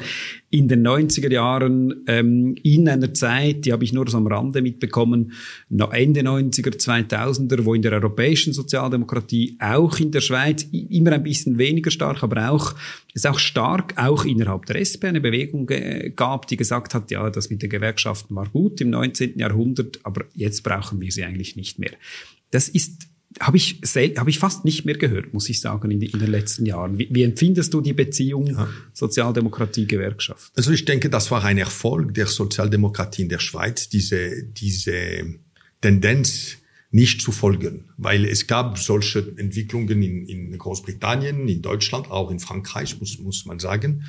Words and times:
in 0.50 0.68
den 0.68 0.86
90er 0.86 1.32
Jahren, 1.32 2.04
ähm, 2.08 2.56
in 2.64 2.88
einer 2.88 3.14
Zeit, 3.14 3.66
die 3.66 3.74
habe 3.74 3.84
ich 3.84 3.94
nur 3.94 4.08
so 4.10 4.18
am 4.18 4.28
Rande 4.28 4.62
mitbekommen, 4.62 5.34
Ende 5.70 6.22
90er, 6.22 6.78
2000er, 6.78 7.66
wo 7.66 7.74
in 7.74 7.82
der 7.82 7.94
europäischen 7.94 8.54
Sozialdemokratie, 8.54 9.58
auch 9.60 10.00
in 10.00 10.12
der 10.12 10.22
Schweiz, 10.22 10.64
immer 10.72 11.14
ein 11.14 11.24
bisschen 11.24 11.58
weniger 11.58 11.92
stark, 11.92 12.24
aber 12.24 12.52
auch, 12.52 12.76
es 13.14 13.26
auch 13.26 13.40
stark, 13.40 13.94
auch 13.98 14.26
innerhalb 14.26 14.66
der 14.66 14.78
SP 14.80 15.08
eine 15.08 15.22
Bewegung 15.22 15.68
gab, 16.16 16.48
die 16.48 16.58
gesagt 16.58 16.94
hat, 16.94 17.12
ja, 17.12 17.30
das 17.30 17.50
mit 17.50 17.62
den 17.62 17.70
Gewerkschaften 17.70 18.36
war 18.36 18.48
gut 18.50 18.82
im 18.82 18.90
19. 18.90 19.38
Jahrhundert, 19.38 20.00
aber 20.04 20.26
jetzt 20.36 20.64
brauchen 20.64 21.02
wir 21.02 21.12
sie 21.12 21.24
eigentlich 21.24 21.56
nicht 21.56 21.80
mehr. 21.80 21.92
Das 22.52 22.70
ist 22.70 23.08
habe 23.40 23.58
ich, 23.58 23.80
hab 24.18 24.28
ich 24.28 24.40
fast 24.40 24.66
nicht 24.66 24.86
mehr 24.86 24.98
gehört, 24.98 25.34
muss 25.34 25.50
ich 25.50 25.62
sagen, 25.62 25.90
in, 25.92 26.02
in 26.02 26.20
den 26.20 26.30
letzten 26.30 26.66
Jahren. 26.66 26.98
Wie, 26.98 27.08
wie 27.12 27.24
empfindest 27.24 27.74
du 27.74 27.82
die 27.82 27.94
Beziehung 27.94 28.48
ja. 28.48 28.70
Sozialdemokratie-Gewerkschaft? 28.94 30.52
Also 30.56 30.72
ich 30.72 30.86
denke, 30.86 31.10
das 31.10 31.32
war 31.32 31.44
ein 31.44 31.58
Erfolg 31.58 32.14
der 32.14 32.28
Sozialdemokratie 32.28 33.24
in 33.24 33.30
der 33.30 33.40
Schweiz, 33.40 33.90
diese, 33.90 34.44
diese 34.44 35.36
Tendenz 35.80 36.58
nicht 36.92 37.22
zu 37.22 37.32
folgen, 37.32 37.86
weil 37.98 38.26
es 38.26 38.48
gab 38.48 38.78
solche 38.78 39.20
Entwicklungen 39.38 40.02
in, 40.04 40.26
in 40.28 40.58
Großbritannien, 40.58 41.48
in 41.48 41.62
Deutschland, 41.62 42.12
auch 42.12 42.30
in 42.32 42.40
Frankreich, 42.40 43.00
muss, 43.00 43.18
muss 43.20 43.46
man 43.46 43.60
sagen. 43.60 44.04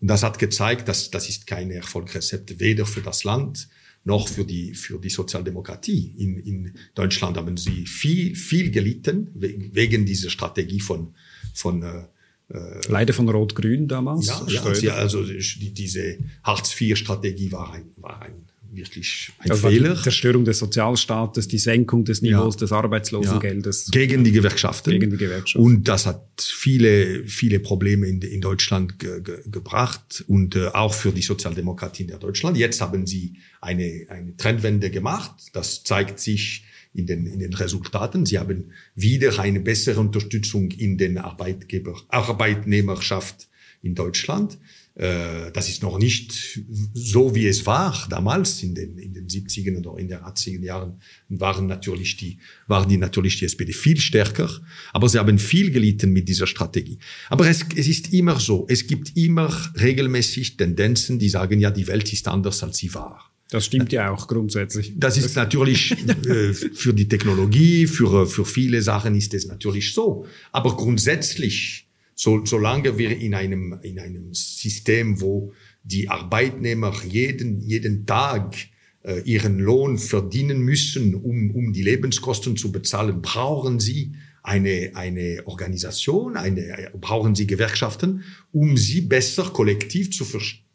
Und 0.00 0.08
das 0.08 0.22
hat 0.22 0.38
gezeigt, 0.38 0.86
dass 0.86 1.10
das 1.10 1.28
ist 1.28 1.48
kein 1.48 1.72
Erfolgsrezept 1.72 2.60
weder 2.60 2.86
für 2.86 3.00
das 3.00 3.24
Land 3.24 3.68
noch 4.08 4.26
für 4.26 4.44
die, 4.44 4.74
für 4.74 4.98
die 4.98 5.10
Sozialdemokratie. 5.10 6.14
In, 6.16 6.38
in 6.38 6.72
Deutschland 6.94 7.36
haben 7.36 7.58
sie 7.58 7.86
viel, 7.86 8.34
viel 8.34 8.70
gelitten 8.70 9.30
wegen 9.34 10.06
dieser 10.06 10.30
Strategie 10.30 10.80
von, 10.80 11.14
von 11.54 11.82
äh, 11.82 12.04
Leider 12.48 13.12
von 13.12 13.28
Rot-Grün 13.28 13.88
damals. 13.88 14.26
Ja, 14.26 14.72
ja 14.80 14.94
also 14.94 15.22
die, 15.22 15.72
diese 15.74 16.18
Hartz-IV-Strategie 16.42 17.52
war 17.52 17.74
ein, 17.74 17.90
war 17.96 18.22
ein 18.22 18.48
wirklich 18.72 19.32
ein 19.38 19.50
also 19.50 19.68
Fehler. 19.68 19.94
Die 19.94 20.02
Zerstörung 20.02 20.44
des 20.44 20.58
Sozialstaates, 20.58 21.48
die 21.48 21.58
Senkung 21.58 22.04
des 22.04 22.22
Niveaus 22.22 22.54
ja. 22.54 22.60
des 22.60 22.72
Arbeitslosengeldes. 22.72 23.86
Ja. 23.86 23.90
Gegen 24.00 24.24
die 24.24 24.32
Gewerkschaften. 24.32 24.90
Gegen 24.90 25.10
die 25.10 25.16
Gewerkschaften. 25.16 25.64
Und 25.64 25.88
das 25.88 26.06
hat 26.06 26.24
viele, 26.40 27.26
viele 27.26 27.60
Probleme 27.60 28.06
in, 28.06 28.20
in 28.22 28.40
Deutschland 28.40 28.98
ge, 28.98 29.20
ge, 29.22 29.40
gebracht 29.46 30.24
und 30.26 30.56
äh, 30.56 30.68
auch 30.68 30.94
für 30.94 31.12
die 31.12 31.22
Sozialdemokratie 31.22 32.04
in 32.04 32.18
Deutschland. 32.18 32.56
Jetzt 32.56 32.80
haben 32.80 33.06
sie 33.06 33.34
eine, 33.60 34.06
eine 34.08 34.36
Trendwende 34.36 34.90
gemacht. 34.90 35.32
Das 35.52 35.82
zeigt 35.84 36.20
sich 36.20 36.64
in 36.98 37.06
den, 37.06 37.26
in 37.26 37.38
den 37.38 37.54
Resultaten. 37.54 38.26
Sie 38.26 38.38
haben 38.38 38.72
wieder 38.94 39.38
eine 39.38 39.60
bessere 39.60 40.00
Unterstützung 40.00 40.70
in 40.72 40.98
den 40.98 41.18
Arbeitgeber, 41.18 41.94
Arbeitnehmerschaft 42.08 43.48
in 43.82 43.94
Deutschland. 43.94 44.58
äh, 44.98 45.52
das 45.52 45.68
ist 45.68 45.82
noch 45.82 45.98
nicht 45.98 46.60
so, 46.92 47.34
wie 47.34 47.46
es 47.46 47.64
war 47.66 48.06
damals 48.10 48.62
in 48.64 48.74
den, 48.74 48.98
in 48.98 49.14
den 49.14 49.28
70er 49.28 49.78
oder 49.78 49.98
in 49.98 50.08
den 50.08 50.18
80er 50.18 50.64
Jahren 50.64 51.00
waren 51.28 51.66
natürlich 51.66 52.16
die, 52.16 52.38
waren 52.66 52.88
die 52.88 52.96
natürlich 52.96 53.38
die 53.38 53.44
SPD 53.44 53.72
viel 53.72 54.00
stärker, 54.00 54.50
aber 54.92 55.08
sie 55.08 55.18
haben 55.18 55.38
viel 55.38 55.70
gelitten 55.70 56.12
mit 56.12 56.28
dieser 56.28 56.48
Strategie. 56.48 56.98
Aber 57.30 57.48
es, 57.48 57.64
es 57.76 57.86
ist 57.86 58.12
immer 58.12 58.40
so, 58.40 58.66
es 58.68 58.88
gibt 58.88 59.16
immer 59.16 59.48
regelmäßig 59.80 60.56
Tendenzen, 60.56 61.20
die 61.20 61.28
sagen, 61.28 61.60
ja, 61.60 61.70
die 61.70 61.86
Welt 61.86 62.12
ist 62.12 62.26
anders, 62.26 62.64
als 62.64 62.78
sie 62.78 62.92
war. 62.92 63.30
Das 63.50 63.64
stimmt 63.64 63.92
ja 63.92 64.10
auch 64.10 64.28
grundsätzlich. 64.28 64.92
Das 64.96 65.16
ist 65.16 65.34
natürlich 65.34 65.92
äh, 66.26 66.52
für 66.52 66.92
die 66.92 67.08
Technologie, 67.08 67.86
für, 67.86 68.26
für 68.26 68.44
viele 68.44 68.82
Sachen 68.82 69.14
ist 69.14 69.32
es 69.32 69.46
natürlich 69.46 69.94
so. 69.94 70.26
Aber 70.52 70.76
grundsätzlich 70.76 71.88
so, 72.14 72.44
solange 72.44 72.98
wir 72.98 73.16
in 73.16 73.32
einem, 73.34 73.78
in 73.82 73.98
einem 74.00 74.34
System, 74.34 75.20
wo 75.20 75.52
die 75.82 76.08
Arbeitnehmer 76.08 76.92
jeden, 77.08 77.60
jeden 77.60 78.04
Tag 78.04 78.56
äh, 79.02 79.20
ihren 79.20 79.58
Lohn 79.60 79.96
verdienen 79.98 80.60
müssen, 80.60 81.14
um, 81.14 81.50
um 81.52 81.72
die 81.72 81.82
Lebenskosten 81.82 82.56
zu 82.56 82.72
bezahlen, 82.72 83.22
brauchen 83.22 83.80
sie 83.80 84.12
eine, 84.42 84.90
eine 84.94 85.42
Organisation, 85.46 86.36
eine, 86.36 86.90
brauchen 87.00 87.34
sie 87.34 87.46
Gewerkschaften, 87.46 88.24
um 88.52 88.76
sie 88.76 89.02
besser 89.02 89.44
kollektiv 89.44 90.10
zu, 90.10 90.26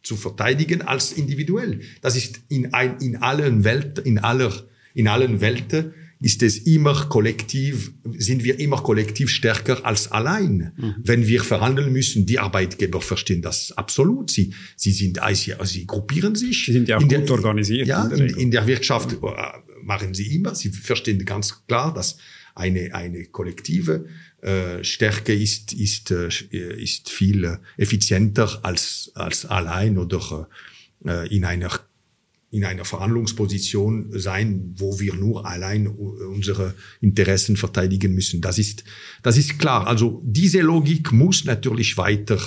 zu 0.03 0.15
verteidigen 0.15 0.81
als 0.81 1.13
individuell. 1.13 1.81
Das 2.01 2.15
ist 2.15 2.41
in, 2.49 2.73
ein, 2.73 2.97
in 2.99 3.17
allen 3.17 3.63
Welten, 3.63 4.05
in 4.05 4.19
aller, 4.19 4.51
in 4.93 5.07
allen 5.07 5.41
Welten 5.41 5.93
ist 6.23 6.41
es 6.41 6.59
immer 6.59 7.07
kollektiv, 7.09 7.91
sind 8.17 8.45
wir 8.45 8.57
immer 8.59 8.77
kollektiv 8.77 9.29
stärker 9.29 9.85
als 9.85 10.09
allein. 10.09 10.71
Mhm. 10.77 10.95
Wenn 11.03 11.27
wir 11.27 11.43
verhandeln 11.43 11.91
müssen, 11.91 12.25
die 12.25 12.39
Arbeitgeber 12.39 13.01
verstehen 13.01 13.41
das 13.41 13.73
absolut. 13.73 14.31
Sie, 14.31 14.53
sie 14.77 14.91
sind, 14.91 15.19
sie, 15.33 15.53
sie 15.63 15.85
gruppieren 15.85 16.35
sich. 16.35 16.65
Sie 16.65 16.71
sind 16.71 16.87
ja 16.87 16.97
auch 16.97 17.01
gut 17.01 17.11
der, 17.11 17.29
organisiert. 17.29 17.87
Ja, 17.87 18.03
in 18.05 18.09
der, 18.09 18.29
in, 18.29 18.37
in 18.37 18.51
der 18.51 18.65
Wirtschaft 18.67 19.13
äh, 19.13 19.17
machen 19.83 20.13
sie 20.13 20.33
immer. 20.33 20.55
Sie 20.55 20.69
verstehen 20.69 21.25
ganz 21.25 21.65
klar, 21.67 21.93
dass 21.93 22.17
eine, 22.55 22.95
eine 22.95 23.25
kollektive 23.25 24.05
äh, 24.43 24.84
Stärke 24.84 25.34
ist, 25.34 25.71
ist, 25.73 26.12
äh, 26.12 26.27
ist 26.51 27.10
viel 27.10 27.60
effizienter 27.77 28.60
als, 28.63 29.12
als 29.15 29.45
allein 29.45 29.97
oder 29.97 30.49
äh, 31.06 31.34
in 31.34 31.45
einer 31.45 31.71
in 32.51 32.65
einer 32.65 32.86
Verhandlungsposition 32.86 34.12
sein, 34.12 34.75
wo 34.77 34.99
wir 34.99 35.15
nur 35.15 35.47
allein 35.47 35.88
unsere 35.88 36.75
Interessen 37.01 37.58
verteidigen 37.58 38.13
müssen. 38.13 38.41
Das 38.41 38.60
ist, 38.60 38.84
das 39.23 39.38
ist 39.38 39.58
klar. 39.58 39.88
Also 39.88 40.21
diese 40.23 40.62
Logik 40.62 41.12
muss 41.12 41.45
natürlich 41.45 41.97
weiter, 41.97 42.38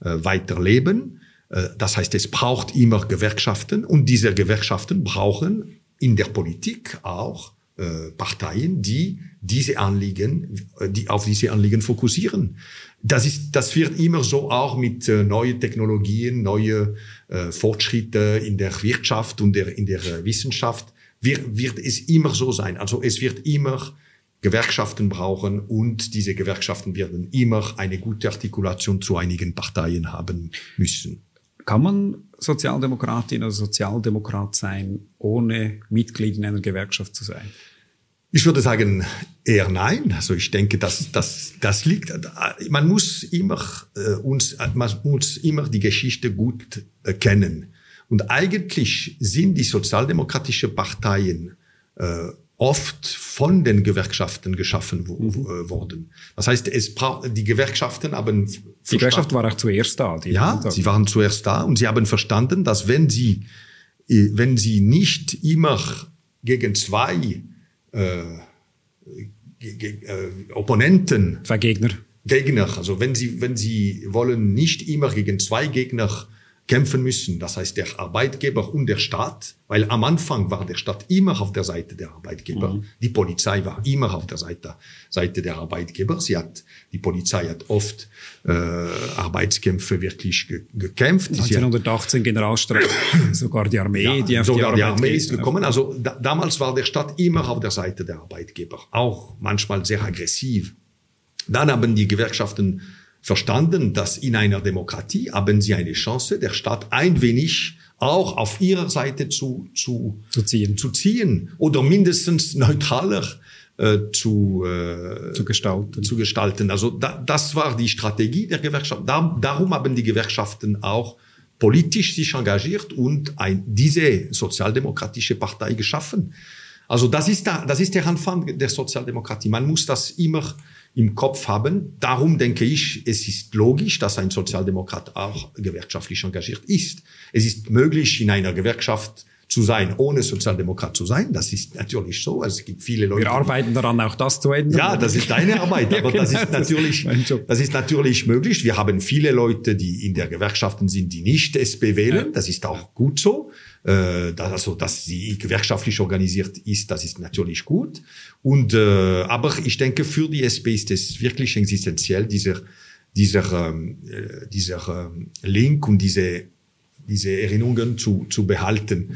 äh, 0.00 0.16
weiterleben. 0.22 1.22
Äh, 1.48 1.70
das 1.78 1.96
heißt, 1.96 2.14
es 2.14 2.28
braucht 2.28 2.76
immer 2.76 3.06
Gewerkschaften 3.06 3.86
und 3.86 4.04
diese 4.04 4.34
Gewerkschaften 4.34 5.02
brauchen 5.02 5.80
in 5.98 6.16
der 6.16 6.26
Politik 6.26 6.98
auch 7.02 7.54
äh, 7.78 8.10
Parteien, 8.16 8.82
die 8.82 9.20
diese 9.40 9.78
Anliegen, 9.78 10.60
äh, 10.80 10.90
die 10.90 11.08
auf 11.08 11.24
diese 11.24 11.52
Anliegen 11.52 11.80
fokussieren. 11.80 12.56
Das 13.02 13.24
ist, 13.24 13.52
das 13.52 13.74
wird 13.76 13.98
immer 13.98 14.24
so 14.24 14.50
auch 14.50 14.76
mit 14.76 15.08
äh, 15.08 15.22
neuen 15.22 15.60
Technologien, 15.60 16.42
neue 16.42 16.96
äh, 17.28 17.52
Fortschritte 17.52 18.42
in 18.44 18.58
der 18.58 18.82
Wirtschaft 18.82 19.40
und 19.40 19.54
der, 19.54 19.78
in 19.78 19.86
der 19.86 20.24
Wissenschaft 20.24 20.92
wird, 21.20 21.56
wird 21.56 21.78
es 21.78 22.00
immer 22.00 22.34
so 22.34 22.52
sein. 22.52 22.76
Also 22.76 23.02
es 23.02 23.20
wird 23.20 23.46
immer 23.46 23.94
Gewerkschaften 24.40 25.08
brauchen 25.08 25.60
und 25.60 26.14
diese 26.14 26.34
Gewerkschaften 26.34 26.94
werden 26.94 27.28
immer 27.32 27.74
eine 27.76 27.98
gute 27.98 28.28
Artikulation 28.28 29.02
zu 29.02 29.16
einigen 29.16 29.54
Parteien 29.54 30.12
haben 30.12 30.50
müssen. 30.76 31.22
Kann 31.64 31.82
man 31.82 32.16
Sozialdemokratin 32.38 33.42
oder 33.42 33.50
Sozialdemokrat 33.50 34.54
sein, 34.54 35.00
ohne 35.18 35.80
Mitglied 35.90 36.36
in 36.36 36.44
einer 36.44 36.60
Gewerkschaft 36.60 37.14
zu 37.14 37.24
sein? 37.24 37.50
Ich 38.30 38.44
würde 38.44 38.60
sagen 38.60 39.04
eher 39.44 39.68
nein. 39.70 40.12
Also 40.12 40.34
ich 40.34 40.50
denke, 40.50 40.78
dass 40.78 41.10
das 41.12 41.54
das 41.60 41.84
liegt. 41.86 42.12
Man 42.68 42.86
muss 42.86 43.22
immer 43.22 43.60
äh, 43.96 44.14
uns, 44.14 44.56
man 44.74 44.90
muss 45.04 45.38
immer 45.38 45.68
die 45.68 45.80
Geschichte 45.80 46.32
gut 46.32 46.84
äh, 47.04 47.14
kennen. 47.14 47.72
Und 48.08 48.30
eigentlich 48.30 49.16
sind 49.20 49.54
die 49.54 49.64
sozialdemokratischen 49.64 50.74
Parteien 50.74 51.56
äh, 51.96 52.28
oft 52.58 53.06
von 53.06 53.62
den 53.64 53.84
Gewerkschaften 53.84 54.56
geschaffen 54.56 55.06
wo, 55.06 55.16
mhm. 55.16 55.70
Worden. 55.70 56.10
Das 56.34 56.48
heißt, 56.48 56.68
es 56.68 56.94
braucht 56.94 57.36
die 57.36 57.44
Gewerkschaften 57.44 58.12
haben 58.12 58.46
die 58.46 58.96
Gewerkschaft 58.96 59.32
war 59.32 59.44
auch 59.44 59.56
zuerst 59.56 60.00
da. 60.00 60.18
ja, 60.24 60.60
sie 60.70 60.84
waren 60.84 61.06
zuerst 61.06 61.46
da 61.46 61.62
und 61.62 61.78
sie 61.78 61.86
haben 61.86 62.04
verstanden, 62.04 62.64
dass 62.64 62.88
wenn 62.88 63.08
sie 63.08 63.46
äh, 64.08 64.30
wenn 64.32 64.56
sie 64.56 64.80
nicht 64.80 65.34
immer 65.44 65.80
gegen 66.42 66.74
zwei 66.74 67.42
Opponenten. 70.54 71.40
Zwei 71.44 71.58
Gegner. 71.58 71.90
Gegner. 72.26 72.76
Also 72.76 73.00
wenn 73.00 73.14
Sie, 73.14 73.40
wenn 73.40 73.56
Sie 73.56 74.04
wollen 74.08 74.54
nicht 74.54 74.88
immer 74.88 75.10
gegen 75.10 75.38
zwei 75.38 75.66
Gegner 75.66 76.28
kämpfen 76.68 77.02
müssen. 77.02 77.38
Das 77.40 77.56
heißt, 77.56 77.76
der 77.76 77.86
Arbeitgeber 77.98 78.72
und 78.72 78.86
der 78.86 78.98
Staat, 78.98 79.54
weil 79.66 79.90
am 79.90 80.04
Anfang 80.04 80.50
war 80.50 80.64
der 80.64 80.76
Staat 80.76 81.06
immer 81.08 81.40
auf 81.40 81.52
der 81.52 81.64
Seite 81.64 81.96
der 81.96 82.10
Arbeitgeber. 82.10 82.74
Mhm. 82.74 82.84
Die 83.02 83.08
Polizei 83.08 83.64
war 83.64 83.84
immer 83.84 84.14
auf 84.14 84.26
der 84.26 84.36
Seite, 84.36 84.76
Seite 85.08 85.42
der 85.42 85.56
Arbeitgeber. 85.56 86.20
Sie 86.20 86.36
hat, 86.36 86.62
die 86.92 86.98
Polizei 86.98 87.48
hat 87.48 87.64
oft 87.68 88.08
äh, 88.44 88.52
Arbeitskämpfe 88.52 90.00
wirklich 90.00 90.46
ge 90.46 90.66
gekämpft. 90.74 91.30
1918 91.30 92.22
Generalstreik, 92.22 92.88
sogar 93.32 93.64
die 93.68 93.78
Armee, 93.78 94.18
ja, 94.18 94.22
die 94.22 94.44
sogar 94.44 94.72
die, 94.72 94.76
die 94.76 94.82
Armee 94.82 95.14
ist 95.14 95.30
gekommen. 95.30 95.64
Also 95.64 95.96
da, 95.98 96.16
damals 96.20 96.60
war 96.60 96.74
der 96.74 96.84
Staat 96.84 97.18
immer 97.18 97.48
auf 97.48 97.60
der 97.60 97.70
Seite 97.70 98.04
der 98.04 98.20
Arbeitgeber, 98.20 98.78
auch 98.90 99.36
manchmal 99.40 99.84
sehr 99.86 100.02
aggressiv. 100.02 100.74
Dann 101.48 101.70
haben 101.70 101.94
die 101.94 102.06
Gewerkschaften 102.06 102.82
verstanden, 103.28 103.92
dass 103.92 104.16
in 104.16 104.34
einer 104.34 104.60
Demokratie 104.62 105.30
haben 105.30 105.60
sie 105.60 105.74
eine 105.74 105.92
Chance, 105.92 106.38
der 106.38 106.54
Staat 106.60 106.86
ein 106.90 107.20
wenig 107.20 107.76
auch 107.98 108.38
auf 108.38 108.58
ihrer 108.60 108.88
Seite 108.88 109.28
zu, 109.28 109.68
zu, 109.74 110.18
zu, 110.30 110.42
ziehen. 110.42 110.78
zu 110.78 110.88
ziehen 110.90 111.50
oder 111.58 111.82
mindestens 111.82 112.54
neutraler 112.54 113.26
äh, 113.76 113.98
zu, 114.12 114.64
äh, 114.64 115.32
zu, 115.34 115.44
gestalten. 115.44 116.02
zu 116.02 116.16
gestalten. 116.16 116.70
Also 116.70 116.88
da, 116.88 117.22
das 117.32 117.54
war 117.54 117.76
die 117.76 117.90
Strategie 117.96 118.46
der 118.46 118.60
Gewerkschaft. 118.60 119.02
Da, 119.04 119.36
darum 119.38 119.74
haben 119.74 119.94
die 119.94 120.02
Gewerkschaften 120.02 120.82
auch 120.82 121.16
politisch 121.58 122.14
sich 122.14 122.32
engagiert 122.32 122.94
und 122.94 123.38
ein, 123.38 123.62
diese 123.66 124.28
sozialdemokratische 124.30 125.34
Partei 125.34 125.74
geschaffen. 125.74 126.32
Also 126.88 127.08
das 127.08 127.28
ist, 127.28 127.46
da, 127.46 127.66
das 127.66 127.78
ist 127.80 127.94
der 127.94 128.06
Anfang 128.06 128.56
der 128.56 128.70
Sozialdemokratie. 128.70 129.50
Man 129.50 129.66
muss 129.66 129.84
das 129.84 130.12
immer 130.12 130.56
im 130.94 131.14
Kopf 131.14 131.46
haben. 131.48 131.96
Darum 132.00 132.38
denke 132.38 132.64
ich, 132.64 133.02
es 133.06 133.28
ist 133.28 133.54
logisch, 133.54 133.98
dass 133.98 134.18
ein 134.18 134.30
Sozialdemokrat 134.30 135.14
auch 135.16 135.52
gewerkschaftlich 135.54 136.24
engagiert 136.24 136.64
ist. 136.66 137.02
Es 137.32 137.44
ist 137.46 137.70
möglich, 137.70 138.20
in 138.20 138.30
einer 138.30 138.52
Gewerkschaft 138.52 139.24
zu 139.48 139.62
sein, 139.62 139.94
ohne 139.96 140.22
Sozialdemokrat 140.22 140.94
zu 140.94 141.06
sein. 141.06 141.32
Das 141.32 141.52
ist 141.54 141.74
natürlich 141.74 142.22
so. 142.22 142.42
Also 142.42 142.58
es 142.58 142.64
gibt 142.66 142.82
viele 142.82 143.06
Leute. 143.06 143.22
Wir 143.22 143.32
arbeiten 143.32 143.72
daran, 143.72 143.98
auch 144.00 144.14
das 144.14 144.40
zu 144.40 144.52
ändern. 144.52 144.78
Ja, 144.78 144.96
das 144.96 145.14
ist 145.14 145.30
deine 145.30 145.60
Arbeit, 145.60 145.86
aber 145.94 145.96
ja, 145.96 146.10
genau, 146.10 146.22
das 146.22 146.32
ist 146.32 146.52
natürlich, 146.52 147.08
das 147.46 147.60
ist 147.60 147.72
natürlich 147.72 148.26
möglich. 148.26 148.62
Wir 148.64 148.76
haben 148.76 149.00
viele 149.00 149.30
Leute, 149.30 149.74
die 149.74 150.04
in 150.04 150.12
der 150.12 150.28
Gewerkschaften 150.28 150.88
sind, 150.88 151.12
die 151.14 151.22
nicht 151.22 151.56
SP 151.56 151.96
wählen. 151.96 152.26
Ja. 152.26 152.32
Das 152.32 152.48
ist 152.48 152.66
auch 152.66 152.92
gut 152.94 153.18
so. 153.18 153.50
Äh, 153.88 154.34
also, 154.36 154.74
dass 154.74 155.06
sie 155.06 155.38
gewerkschaftlich 155.38 155.98
organisiert 155.98 156.58
ist, 156.58 156.90
das 156.90 157.04
ist 157.04 157.18
natürlich 157.18 157.64
gut. 157.64 158.02
Und 158.42 158.74
äh, 158.74 159.22
aber 159.22 159.54
ich 159.64 159.78
denke, 159.78 160.04
für 160.04 160.28
die 160.28 160.44
SP 160.44 160.74
ist 160.74 160.90
es 160.90 161.20
wirklich 161.22 161.56
existenziell 161.56 162.26
dieser 162.26 162.60
dieser 163.16 163.68
ähm, 163.68 163.96
äh, 164.06 164.46
dieser 164.52 165.10
ähm, 165.10 165.30
Link 165.42 165.88
und 165.88 165.98
diese 165.98 166.44
diese 167.08 167.30
Erinnerungen 167.40 167.96
zu, 167.96 168.26
zu 168.28 168.46
behalten. 168.46 169.14